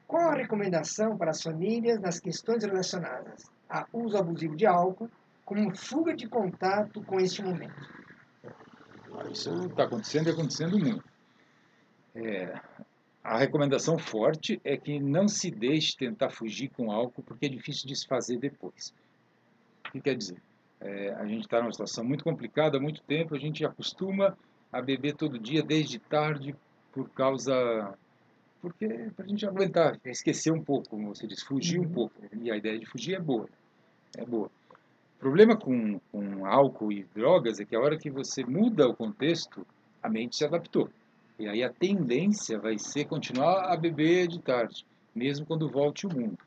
[0.07, 5.11] Qual a recomendação para as famílias nas questões relacionadas a uso abusivo de álcool
[5.45, 7.75] como fuga de contato com este momento?
[9.31, 11.05] Isso está acontecendo e acontecendo muito.
[12.15, 12.59] É,
[13.29, 17.87] a recomendação forte é que não se deixe tentar fugir com álcool, porque é difícil
[17.87, 18.95] de se fazer depois.
[19.87, 20.39] O que quer dizer?
[20.81, 24.37] É, a gente está numa situação muito complicada há muito tempo, a gente acostuma
[24.73, 26.57] a beber todo dia, desde tarde,
[26.91, 27.95] por causa.
[28.63, 31.93] Porque para a gente aguentar, esquecer um pouco, como você diz, fugir um uhum.
[31.93, 32.15] pouco.
[32.33, 33.47] E a ideia de fugir é boa.
[34.17, 34.47] É boa.
[34.47, 38.97] O problema com, com álcool e drogas é que a hora que você muda o
[38.97, 39.67] contexto,
[40.03, 40.89] a mente se adaptou.
[41.39, 46.13] E aí a tendência vai ser continuar a beber de tarde, mesmo quando volte o
[46.13, 46.39] mundo.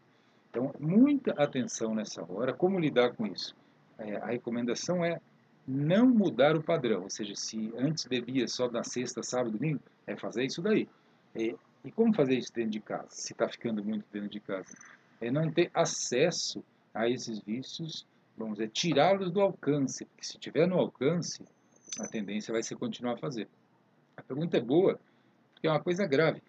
[0.50, 2.54] Então, muita atenção nessa hora.
[2.54, 3.56] Como lidar com isso?
[3.98, 5.20] É, a recomendação é
[5.66, 7.04] não mudar o padrão.
[7.04, 10.90] Ou seja, se antes bebia só na sexta, sábado, domingo, é fazer isso daí.
[11.34, 14.76] E, e como fazer isso dentro de casa, se está ficando muito dentro de casa?
[15.22, 16.62] É não ter acesso
[16.94, 18.06] a esses vícios,
[18.38, 20.04] vamos dizer, tirá-los do alcance.
[20.04, 21.46] Porque se tiver no alcance,
[21.98, 23.48] a tendência vai ser continuar a fazer.
[24.22, 25.00] A pergunta é boa,
[25.54, 26.42] porque é uma coisa grave.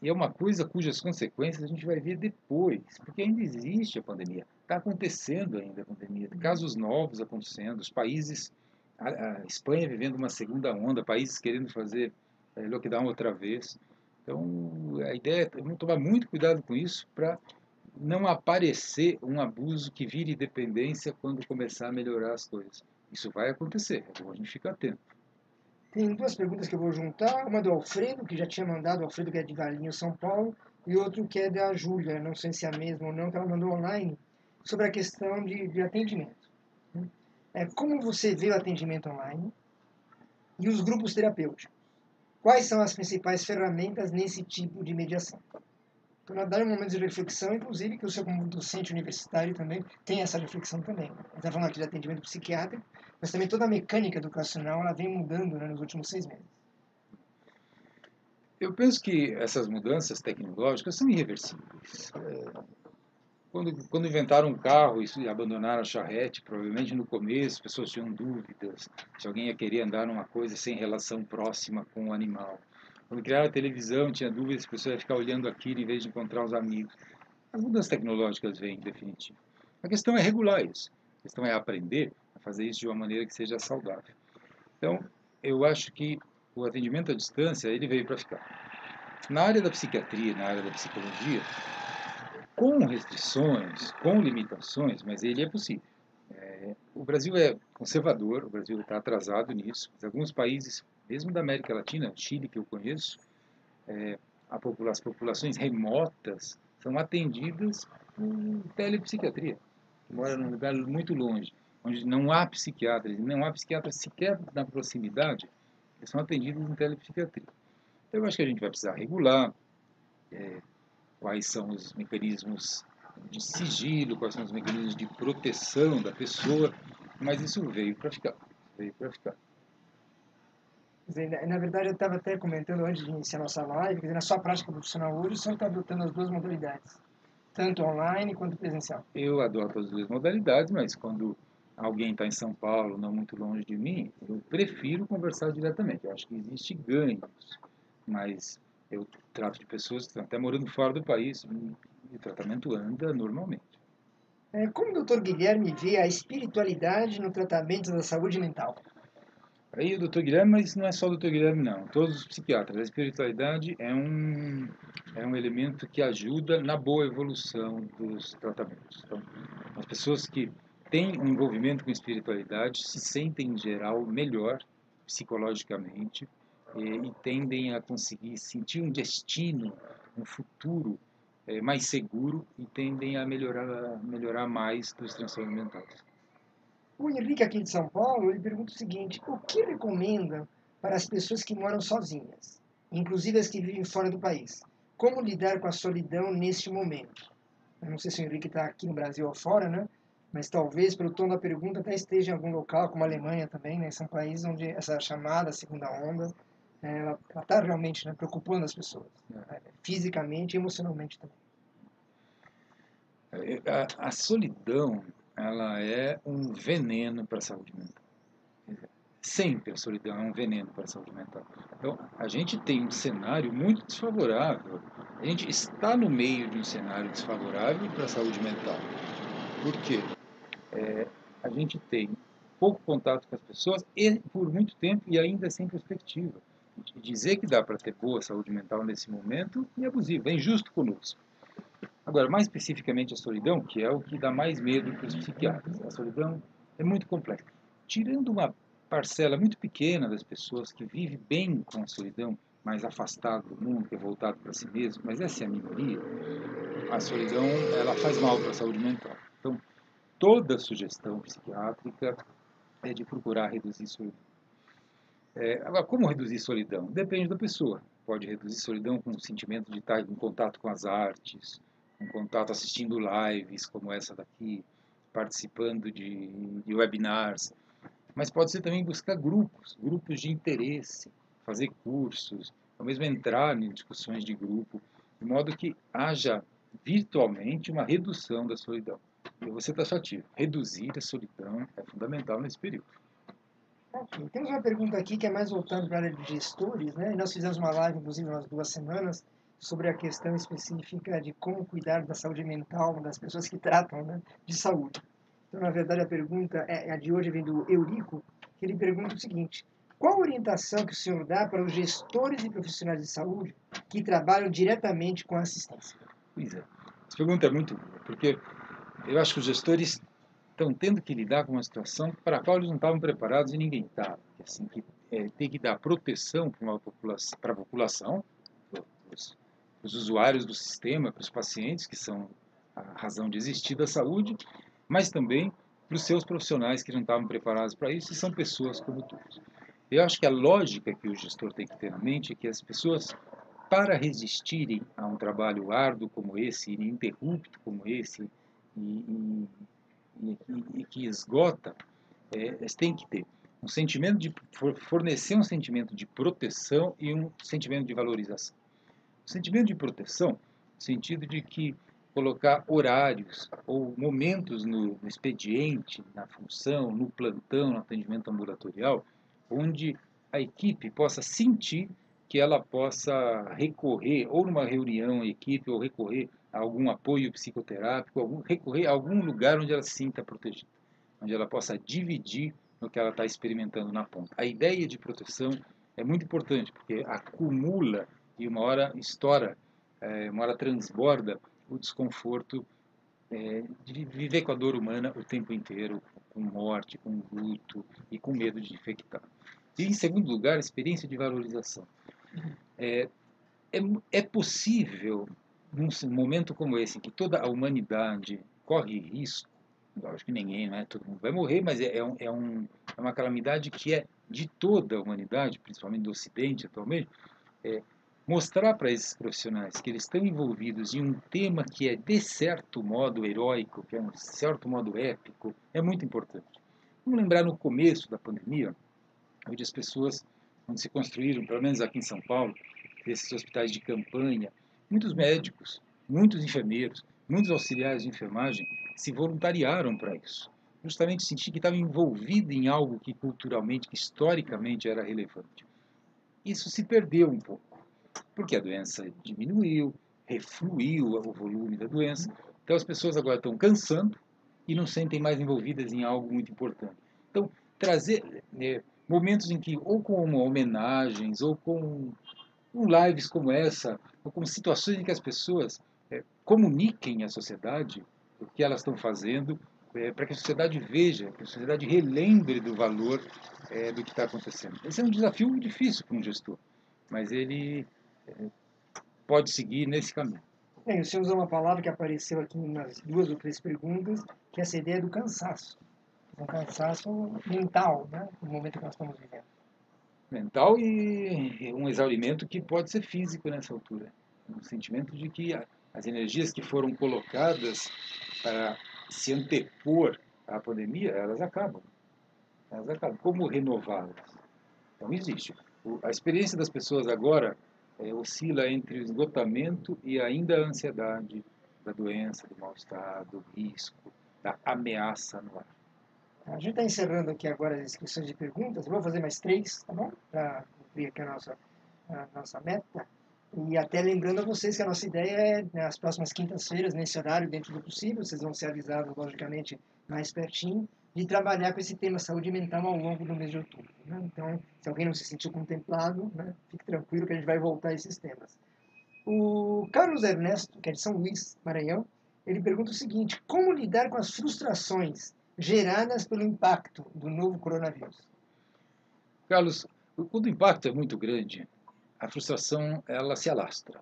[0.00, 4.02] E é uma coisa cujas consequências a gente vai ver depois, porque ainda existe a
[4.02, 4.46] pandemia.
[4.62, 6.28] Está acontecendo ainda a pandemia.
[6.40, 8.52] Casos novos acontecendo, os países,
[8.98, 12.12] a, a Espanha vivendo uma segunda onda, países querendo fazer
[12.56, 13.78] é, lockdown outra vez.
[14.22, 17.38] Então, a ideia é tomar muito cuidado com isso para
[18.00, 22.84] não aparecer um abuso que vire dependência quando começar a melhorar as coisas.
[23.12, 24.98] Isso vai acontecer, é bom a gente ficar atento.
[25.90, 27.46] Tem duas perguntas que eu vou juntar.
[27.46, 30.54] Uma do Alfredo, que já tinha mandado, o Alfredo que é de Valinho, São Paulo,
[30.86, 33.36] e outro que é da Júlia, não sei se é a mesma ou não, que
[33.36, 34.18] ela mandou online,
[34.64, 36.48] sobre a questão de, de atendimento.
[37.54, 39.52] É, como você vê o atendimento online
[40.58, 41.74] e os grupos terapêuticos?
[42.42, 45.40] Quais são as principais ferramentas nesse tipo de mediação?
[46.30, 50.38] Então, dar um momento de reflexão, inclusive, que o seu docente universitário também tem essa
[50.38, 51.10] reflexão também.
[51.36, 52.84] Está falando aqui de atendimento psiquiátrico,
[53.20, 56.44] mas também toda a mecânica educacional ela vem mudando né, nos últimos seis meses.
[58.60, 62.12] Eu penso que essas mudanças tecnológicas são irreversíveis.
[62.14, 62.78] É,
[63.50, 68.12] quando, quando inventaram um carro e abandonaram a charrete, provavelmente no começo as pessoas tinham
[68.12, 68.88] dúvidas
[69.18, 72.58] se alguém ia querer andar numa coisa sem relação próxima com o animal.
[73.08, 76.02] Quando criaram a televisão, tinha dúvidas se a pessoa ia ficar olhando aquilo em vez
[76.02, 76.94] de encontrar os amigos.
[77.52, 79.38] As mudanças tecnológicas vêm, em definitivo.
[79.82, 80.90] A questão é regular isso.
[81.20, 84.14] A questão é aprender a fazer isso de uma maneira que seja saudável.
[84.76, 84.98] Então,
[85.42, 86.18] eu acho que
[86.54, 88.40] o atendimento à distância, ele veio para ficar.
[89.30, 91.42] Na área da psiquiatria, na área da psicologia,
[92.54, 95.82] com restrições, com limitações, mas ele é possível.
[96.30, 101.40] É, o Brasil é conservador, o Brasil está atrasado nisso, mas alguns países, mesmo da
[101.40, 103.18] América Latina, Chile que eu conheço,
[103.86, 104.18] é,
[104.60, 109.58] popula as populações remotas são atendidas por telepsiquiatria,
[110.10, 111.52] mora num lugar muito longe
[111.88, 115.48] onde não há psiquiatras, não há psiquiatras sequer na proximidade,
[115.98, 117.46] eles são atendidos em telepsiquiatria.
[118.08, 119.52] Então, eu acho que a gente vai precisar regular
[120.30, 120.60] é,
[121.20, 122.84] quais são os mecanismos
[123.30, 126.72] de sigilo, quais são os mecanismos de proteção da pessoa,
[127.20, 128.34] mas isso veio para ficar,
[128.76, 129.34] veio para ficar.
[131.46, 134.70] Na verdade, eu estava até comentando antes de iniciar nossa live, que na sua prática
[134.70, 137.00] profissional hoje, o senhor está adotando as duas modalidades,
[137.54, 139.04] tanto online quanto presencial.
[139.14, 141.34] Eu adoto as duas modalidades, mas quando
[141.76, 146.04] alguém está em São Paulo, não muito longe de mim, eu prefiro conversar diretamente.
[146.04, 147.58] Eu acho que existe ganhos,
[148.06, 151.46] mas eu trato de pessoas que estão até morando fora do país
[152.10, 153.62] e o tratamento anda normalmente.
[154.52, 158.74] É, como o doutor Guilherme vê a espiritualidade no tratamento da saúde mental?
[159.78, 162.78] Aí o doutor Guilherme, mas não é só o doutor Guilherme não, todos os psiquiatras.
[162.78, 164.68] A espiritualidade é um,
[165.14, 169.04] é um elemento que ajuda na boa evolução dos tratamentos.
[169.06, 169.22] Então,
[169.76, 170.50] as pessoas que
[170.90, 174.58] têm um envolvimento com espiritualidade se sentem, em geral, melhor
[175.06, 176.28] psicologicamente
[176.74, 179.72] e, e tendem a conseguir sentir um destino,
[180.18, 180.98] um futuro
[181.46, 186.07] é, mais seguro e tendem a melhorar, melhorar mais dos transtornos mentais.
[186.98, 190.48] O Henrique aqui de São Paulo, ele pergunta o seguinte, o que recomenda
[190.80, 194.60] para as pessoas que moram sozinhas, inclusive as que vivem fora do país?
[194.96, 197.32] Como lidar com a solidão neste momento?
[197.80, 199.88] Eu não sei se o Henrique está aqui no Brasil ou fora, né?
[200.32, 203.78] mas talvez pelo tom da pergunta até esteja em algum local, como a Alemanha também,
[203.78, 203.90] né?
[203.90, 206.32] São países onde essa chamada segunda onda
[206.82, 209.42] é, ela está realmente né, preocupando as pessoas, né,
[209.82, 211.36] fisicamente e emocionalmente também.
[213.32, 215.02] É, a, a, solidão
[215.38, 218.02] ela é um veneno para a saúde mental.
[219.22, 221.42] Sempre a solidão é um veneno para a saúde mental.
[221.78, 224.80] Então, a gente tem um cenário muito desfavorável.
[225.20, 228.76] A gente está no meio de um cenário desfavorável para a saúde mental.
[229.62, 230.00] Por quê?
[230.72, 231.06] É,
[231.42, 232.10] a gente tem
[232.58, 236.40] pouco contato com as pessoas e por muito tempo e ainda sem perspectiva.
[236.96, 241.20] Dizer que dá para ter boa saúde mental nesse momento é abusivo, é injusto conosco.
[242.04, 245.80] Agora, mais especificamente a solidão, que é o que dá mais medo para os psiquiatras.
[245.82, 246.42] A solidão
[246.78, 247.44] é muito complexa.
[247.86, 248.54] Tirando uma
[248.88, 253.88] parcela muito pequena das pessoas que vive bem com a solidão, mais afastado do mundo,
[253.88, 255.98] que é voltado para si mesmo, mas essa é a minoria,
[256.90, 257.44] a solidão
[257.76, 259.16] ela faz mal para a saúde mental.
[259.38, 259.58] Então,
[260.18, 262.16] toda sugestão psiquiátrica
[262.82, 264.18] é de procurar reduzir solidão.
[265.36, 266.86] É, agora, como reduzir solidão?
[266.86, 267.80] Depende da pessoa.
[268.08, 271.60] Pode reduzir solidão com o sentimento de estar em contato com as artes,
[272.00, 274.64] em contato assistindo lives como essa daqui,
[275.12, 277.52] participando de, de webinars.
[278.14, 281.12] Mas pode ser também buscar grupos, grupos de interesse,
[281.44, 284.80] fazer cursos, ou mesmo entrar em discussões de grupo,
[285.20, 286.42] de modo que haja
[286.82, 288.98] virtualmente uma redução da solidão.
[289.42, 290.24] E você está taxativo.
[290.34, 292.86] Reduzir a solidão é fundamental nesse período.
[294.32, 297.14] Temos uma pergunta aqui que é mais voltando para a área de gestores, né?
[297.16, 299.24] nós fizemos uma live, inclusive, umas duas semanas,
[299.58, 304.22] sobre a questão específica de como cuidar da saúde mental das pessoas que tratam né,
[304.46, 305.02] de saúde.
[305.48, 308.22] Então, na verdade, a pergunta é, a de hoje vem do Eurico,
[308.58, 309.64] que ele pergunta o seguinte:
[309.98, 313.54] qual a orientação que o senhor dá para os gestores e profissionais de saúde
[313.88, 315.98] que trabalham diretamente com assistência?
[316.34, 316.58] Pois é.
[316.58, 318.38] Essa pergunta é muito boa, porque
[319.06, 320.00] eu acho que os gestores
[320.58, 323.56] estão tendo que lidar com uma situação para a qual eles não estavam preparados e
[323.56, 324.18] ninguém estava.
[324.44, 326.78] Assim, que é, tem que dar proteção para,
[327.40, 328.24] para a população,
[328.70, 329.38] para os,
[329.82, 332.28] os usuários do sistema, para os pacientes, que são
[332.74, 334.36] a razão de existir da saúde,
[334.88, 335.52] mas também
[335.86, 339.40] para os seus profissionais que não estavam preparados para isso e são pessoas como todos.
[339.90, 342.46] Eu acho que a lógica que o gestor tem que ter na mente é que
[342.46, 343.16] as pessoas,
[343.70, 348.28] para resistirem a um trabalho árduo como esse, ininterrupto como esse,
[348.76, 349.48] e, e,
[350.74, 351.74] e, que esgota,
[352.32, 353.24] é, eles têm que ter
[353.62, 354.32] um sentimento de
[354.88, 358.56] fornecer um sentimento de proteção e um sentimento de valorização.
[359.26, 361.74] O sentimento de proteção, no sentido de que
[362.14, 369.04] colocar horários ou momentos no expediente, na função, no plantão, no atendimento ambulatorial,
[369.50, 369.96] onde
[370.32, 371.88] a equipe possa sentir
[372.28, 378.86] que ela possa recorrer ou numa reunião equipe ou recorrer algum apoio psicoterápico, algum, recorrer
[378.86, 380.70] a algum lugar onde ela se sinta protegida,
[381.20, 384.34] onde ela possa dividir no que ela está experimentando na ponta.
[384.36, 385.50] A ideia de proteção
[385.96, 388.06] é muito importante, porque acumula
[388.38, 389.56] e uma hora estoura,
[390.00, 392.64] é, uma hora transborda o desconforto
[393.30, 398.18] é, de viver com a dor humana o tempo inteiro, com morte, com luto e
[398.18, 399.22] com medo de infectar.
[399.78, 401.86] E, em segundo lugar, a experiência de valorização.
[402.76, 403.08] É,
[403.72, 403.78] é,
[404.12, 405.28] é possível
[405.72, 409.48] num momento como esse, em que toda a humanidade corre risco,
[410.00, 413.12] lógico que ninguém, né, todo mundo vai morrer, mas é, é, é, um, é uma
[413.12, 417.08] calamidade que é de toda a humanidade, principalmente do Ocidente atualmente,
[417.64, 417.82] é,
[418.26, 422.82] mostrar para esses profissionais que eles estão envolvidos em um tema que é de certo
[422.82, 426.46] modo heróico, que é de certo modo épico, é muito importante.
[427.04, 428.76] Vamos lembrar no começo da pandemia,
[429.48, 430.24] onde as pessoas,
[430.68, 432.54] onde se construíram, pelo menos aqui em São Paulo,
[433.06, 434.52] esses hospitais de campanha,
[434.90, 438.66] Muitos médicos, muitos enfermeiros, muitos auxiliares de enfermagem
[438.96, 440.50] se voluntariaram para isso.
[440.82, 445.66] Justamente sentir que estava envolvido em algo que culturalmente, que historicamente era relevante.
[446.42, 447.84] Isso se perdeu um pouco,
[448.34, 449.94] porque a doença diminuiu,
[450.24, 452.32] refluiu o volume da doença.
[452.64, 454.18] Então as pessoas agora estão cansando
[454.66, 456.96] e não sentem mais envolvidas em algo muito importante.
[457.30, 462.12] Então, trazer né, momentos em que, ou com homenagens, ou com
[462.72, 465.80] com lives como essa, ou com situações em que as pessoas
[466.10, 468.04] é, comuniquem à sociedade
[468.40, 469.58] o que elas estão fazendo,
[469.94, 473.20] é, para que a sociedade veja, que a sociedade relembre do valor
[473.70, 474.78] é, do que está acontecendo.
[474.84, 476.56] Esse é um desafio difícil para um gestor,
[477.10, 477.86] mas ele
[478.28, 478.32] é,
[479.26, 480.42] pode seguir nesse caminho.
[480.86, 484.60] Bem, o senhor usou uma palavra que apareceu aqui nas duas ou três perguntas, que
[484.60, 485.76] é essa ideia do cansaço.
[486.38, 487.10] Um cansaço
[487.46, 489.44] mental, né, no momento que nós estamos vivendo
[490.30, 494.12] mental e um exaurimento que pode ser físico nessa altura.
[494.48, 495.54] Um sentimento de que
[495.94, 497.90] as energias que foram colocadas
[498.42, 498.76] para
[499.10, 501.82] se antepor à pandemia, elas acabam.
[502.70, 503.16] Elas acabam.
[503.18, 504.14] Como renová-las?
[504.96, 505.54] Então, existe.
[506.02, 507.56] a experiência das pessoas agora
[507.98, 511.44] é, oscila entre o esgotamento e ainda a ansiedade
[511.84, 514.12] da doença, do mal-estar, do risco,
[514.42, 515.77] da ameaça no ar.
[516.50, 518.86] A gente está encerrando aqui agora as inscrições de perguntas.
[518.86, 520.10] vou fazer mais três, tá bom?
[520.30, 521.58] Para cumprir aqui a nossa,
[522.08, 523.06] a nossa meta.
[523.56, 527.18] E até lembrando a vocês que a nossa ideia é, nas né, próximas quintas-feiras, nesse
[527.18, 531.96] horário, dentro do possível, vocês vão ser avisados, logicamente, mais pertinho, de trabalhar com esse
[531.96, 533.90] tema saúde mental ao longo do mês de outubro.
[534.06, 534.20] Né?
[534.24, 537.90] Então, se alguém não se sentiu contemplado, né, fique tranquilo que a gente vai voltar
[537.90, 538.58] a esses temas.
[539.26, 542.06] O Carlos Ernesto, que é de São Luís, Maranhão,
[542.46, 548.16] ele pergunta o seguinte: como lidar com as frustrações geradas pelo impacto do novo coronavírus?
[549.48, 549.86] Carlos,
[550.30, 551.68] quando o impacto é muito grande,
[552.18, 554.00] a frustração ela se alastra.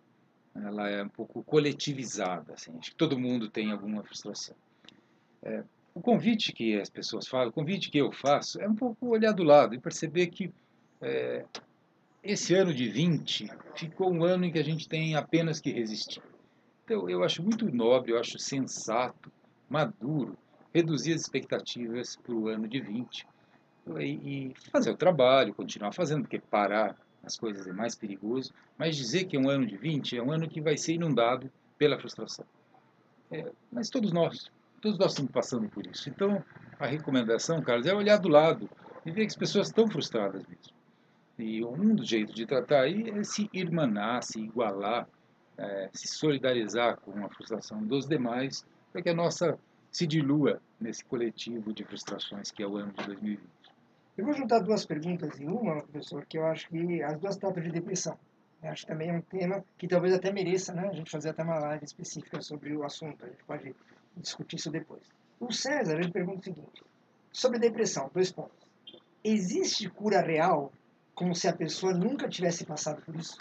[0.55, 2.55] Ela é um pouco coletivizada.
[2.55, 2.73] Assim.
[2.79, 4.55] Acho que todo mundo tem alguma frustração.
[5.43, 5.63] É,
[5.95, 9.33] o convite que as pessoas falam, o convite que eu faço, é um pouco olhar
[9.33, 10.53] do lado e perceber que
[11.01, 11.45] é,
[12.23, 16.23] esse ano de 20 ficou um ano em que a gente tem apenas que resistir.
[16.85, 19.31] Então, eu acho muito nobre, eu acho sensato,
[19.69, 20.37] maduro,
[20.77, 23.27] reduzir as expectativas para o ano de 20
[23.99, 29.25] e, fazer o trabalho, continuar fazendo, porque parar as coisas é mais perigoso, mas dizer
[29.25, 32.45] que é um ano de 20 é um ano que vai ser inundado pela frustração.
[33.31, 34.51] É, mas todos nós,
[34.81, 36.09] todos nós estamos passando por isso.
[36.09, 36.45] Então,
[36.79, 38.69] a recomendação, Carlos, é olhar do lado
[39.05, 40.77] e ver que as pessoas estão frustradas mesmo.
[41.39, 45.09] E um dos jeitos de tratar aí é se irmanar, se igualar,
[45.59, 49.59] é, se solidarizar com a frustração dos demais, para que a nossa
[49.91, 53.57] se dilua nesse coletivo de frustrações que é o ano de 2020.
[54.17, 57.63] Eu vou juntar duas perguntas em uma, professor, que eu acho que as duas tratam
[57.63, 58.19] de depressão.
[58.63, 61.31] Eu acho que também é um tema que talvez até mereça né, a gente fazer
[61.31, 63.25] até uma live específica sobre o assunto.
[63.25, 63.75] A gente pode
[64.17, 65.03] discutir isso depois.
[65.39, 66.83] O César ele pergunta o seguinte:
[67.31, 68.57] sobre depressão, dois pontos.
[69.23, 70.73] Existe cura real
[71.15, 73.37] como se a pessoa nunca tivesse passado por isso?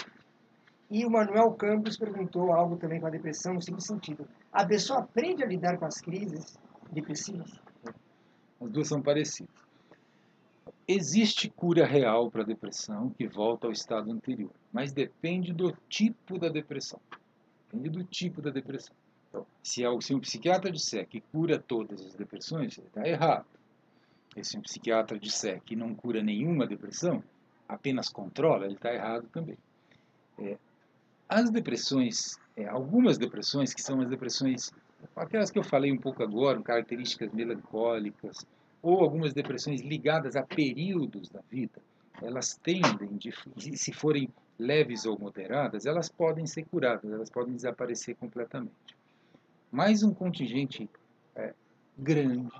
[0.90, 5.00] E o Manuel Campos perguntou algo também com a depressão, no seguinte sentido: a pessoa
[5.00, 6.58] aprende a lidar com as crises
[6.90, 7.60] depressivas?
[8.62, 9.54] As duas são parecidas.
[10.88, 16.40] Existe cura real para a depressão que volta ao estado anterior, mas depende do tipo
[16.40, 17.02] da depressão.
[17.66, 18.96] Depende do tipo da depressão.
[19.28, 23.48] Então, se, se um psiquiatra disser que cura todas as depressões, ele está errado.
[24.38, 27.22] E se um psiquiatra disser que não cura nenhuma depressão,
[27.68, 29.58] apenas controla, ele está errado também.
[30.40, 30.58] É,
[31.28, 34.72] as depressões, é, algumas depressões, que são as depressões,
[35.16, 38.46] aquelas que eu falei um pouco agora, características melancólicas,
[38.82, 41.82] ou algumas depressões ligadas a períodos da vida,
[42.22, 43.34] elas tendem, de,
[43.78, 48.96] se forem leves ou moderadas, elas podem ser curadas, elas podem desaparecer completamente.
[49.72, 50.90] Mais um contingente
[51.36, 51.54] é,
[51.98, 52.54] grande,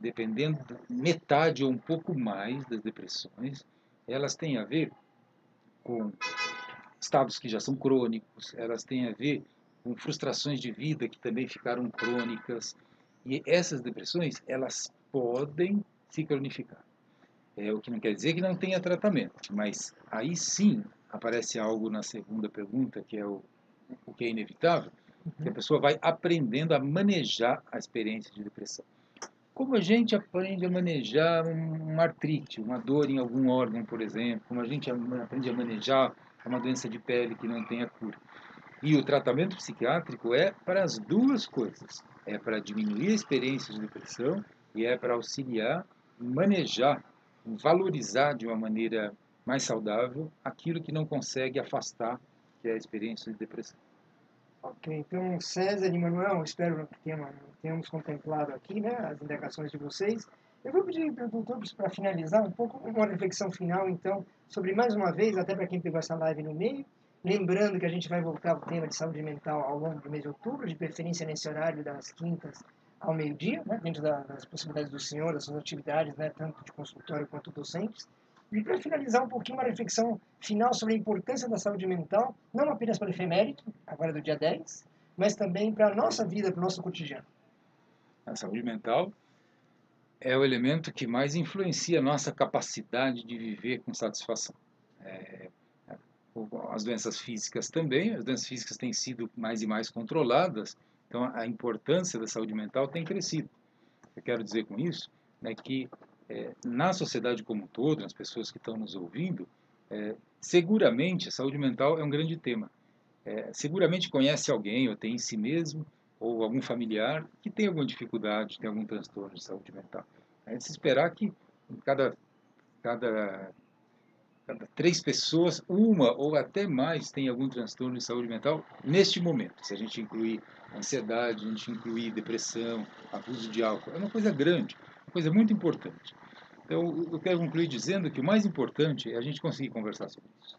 [0.00, 0.58] dependendo
[0.88, 3.64] metade ou um pouco mais das depressões,
[4.08, 4.90] elas têm a ver
[5.84, 6.10] com
[7.04, 9.42] estados que já são crônicos, elas têm a ver
[9.82, 12.74] com frustrações de vida que também ficaram crônicas.
[13.24, 16.82] E essas depressões, elas podem se cronificar.
[17.56, 21.88] É, o que não quer dizer que não tenha tratamento, mas aí sim aparece algo
[21.88, 23.40] na segunda pergunta, que é o,
[24.04, 24.90] o que é inevitável,
[25.24, 25.32] uhum.
[25.44, 28.84] que a pessoa vai aprendendo a manejar a experiência de depressão.
[29.54, 34.42] Como a gente aprende a manejar uma artrite, uma dor em algum órgão, por exemplo,
[34.48, 36.12] como a gente aprende a manejar
[36.46, 38.18] uma doença de pele que não tenha cura.
[38.82, 42.02] E o tratamento psiquiátrico é para as duas coisas.
[42.26, 45.86] É para diminuir a experiência de depressão e é para auxiliar,
[46.18, 47.02] manejar,
[47.44, 49.12] valorizar de uma maneira
[49.44, 52.20] mais saudável aquilo que não consegue afastar,
[52.60, 53.78] que é a experiência de depressão.
[54.62, 57.14] Ok, então César e Manuel, espero que
[57.60, 60.26] tenhamos contemplado aqui né, as indagações de vocês.
[60.64, 64.94] Eu vou pedir para todos, para finalizar, um pouco uma reflexão final, então, sobre mais
[64.94, 66.86] uma vez, até para quem pegou essa live no meio,
[67.22, 70.22] lembrando que a gente vai voltar ao tema de saúde mental ao longo do mês
[70.22, 72.64] de outubro, de preferência nesse horário das quintas
[72.98, 77.26] ao meio-dia, né, dentro das possibilidades do senhor, das suas atividades, né, tanto de consultório
[77.26, 78.08] quanto docentes.
[78.50, 82.70] E para finalizar um pouquinho, uma reflexão final sobre a importância da saúde mental, não
[82.70, 86.60] apenas para o efemérito, agora do dia 10, mas também para a nossa vida, para
[86.60, 87.26] o nosso cotidiano.
[88.24, 89.12] A saúde mental
[90.24, 94.54] é o elemento que mais influencia a nossa capacidade de viver com satisfação.
[95.02, 95.50] É,
[96.70, 101.46] as doenças físicas também, as doenças físicas têm sido mais e mais controladas, então a
[101.46, 103.50] importância da saúde mental tem crescido.
[104.16, 105.10] Eu quero dizer com isso
[105.42, 105.88] né, que
[106.28, 109.46] é, na sociedade como um todo, nas pessoas que estão nos ouvindo,
[109.90, 112.70] é, seguramente a saúde mental é um grande tema.
[113.26, 115.86] É, seguramente conhece alguém, ou tem em si mesmo,
[116.24, 120.04] ou algum familiar que tem alguma dificuldade, tem algum transtorno de saúde mental.
[120.46, 121.30] É de se esperar que
[121.84, 122.16] cada,
[122.82, 123.52] cada,
[124.46, 129.54] cada três pessoas, uma ou até mais tem algum transtorno de saúde mental neste momento.
[129.62, 130.40] Se a gente incluir
[130.74, 135.52] ansiedade, a gente incluir depressão, abuso de álcool, é uma coisa grande, uma coisa muito
[135.52, 136.14] importante.
[136.64, 140.30] Então, eu quero concluir dizendo que o mais importante é a gente conseguir conversar sobre
[140.42, 140.56] isso.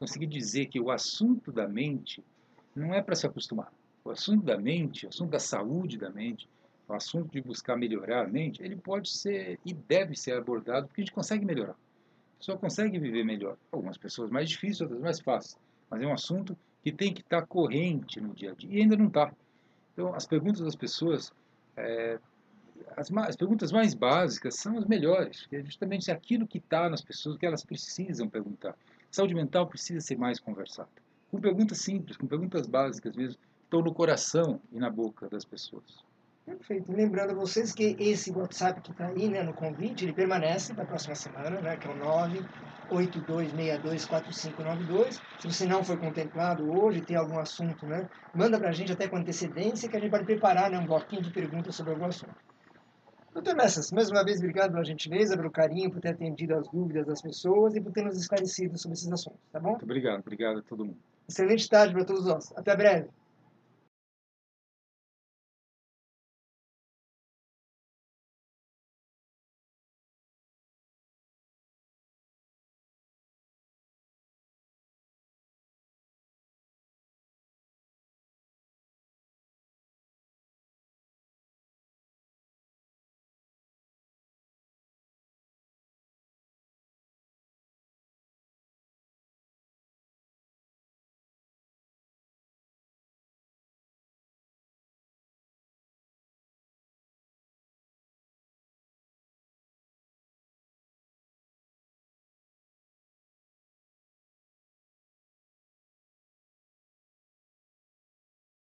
[0.00, 2.24] Conseguir dizer que o assunto da mente
[2.74, 3.70] não é para se acostumar.
[4.06, 6.48] O assunto da mente, o assunto da saúde da mente,
[6.86, 11.00] o assunto de buscar melhorar a mente, ele pode ser e deve ser abordado porque
[11.00, 11.72] a gente consegue melhorar.
[11.72, 13.56] A pessoa consegue viver melhor.
[13.72, 15.58] Algumas pessoas mais difíceis, outras mais fáceis.
[15.90, 18.70] Mas é um assunto que tem que estar corrente no dia a dia.
[18.78, 19.32] E ainda não está.
[19.92, 21.32] Então, as perguntas das pessoas,
[21.76, 22.20] é,
[22.96, 25.48] as, as, perguntas mais básicas são as melhores.
[25.50, 28.76] É justamente aquilo que está nas pessoas, que elas precisam perguntar.
[29.10, 30.88] Saúde mental precisa ser mais conversada.
[31.28, 36.06] Com perguntas simples, com perguntas básicas mesmo, estão no coração e na boca das pessoas.
[36.46, 36.90] Perfeito.
[36.92, 40.84] Lembrando a vocês que esse WhatsApp que está aí né, no convite, ele permanece para
[40.84, 41.96] a próxima semana, né, que é o
[42.88, 45.20] 982624592.
[45.40, 49.08] Se você não foi contemplado hoje, tem algum assunto, né, manda para a gente até
[49.08, 52.36] com antecedência que a gente pode preparar né, um bloquinho de perguntas sobre algum assunto.
[53.34, 57.06] Doutor Messas, mais uma vez, obrigado pela gentileza, pelo carinho, por ter atendido as dúvidas
[57.06, 59.70] das pessoas e por ter nos esclarecido sobre esses assuntos, tá bom?
[59.70, 60.98] Muito obrigado, obrigado a todo mundo.
[61.28, 62.52] Excelente tarde para todos nós.
[62.56, 63.08] Até breve.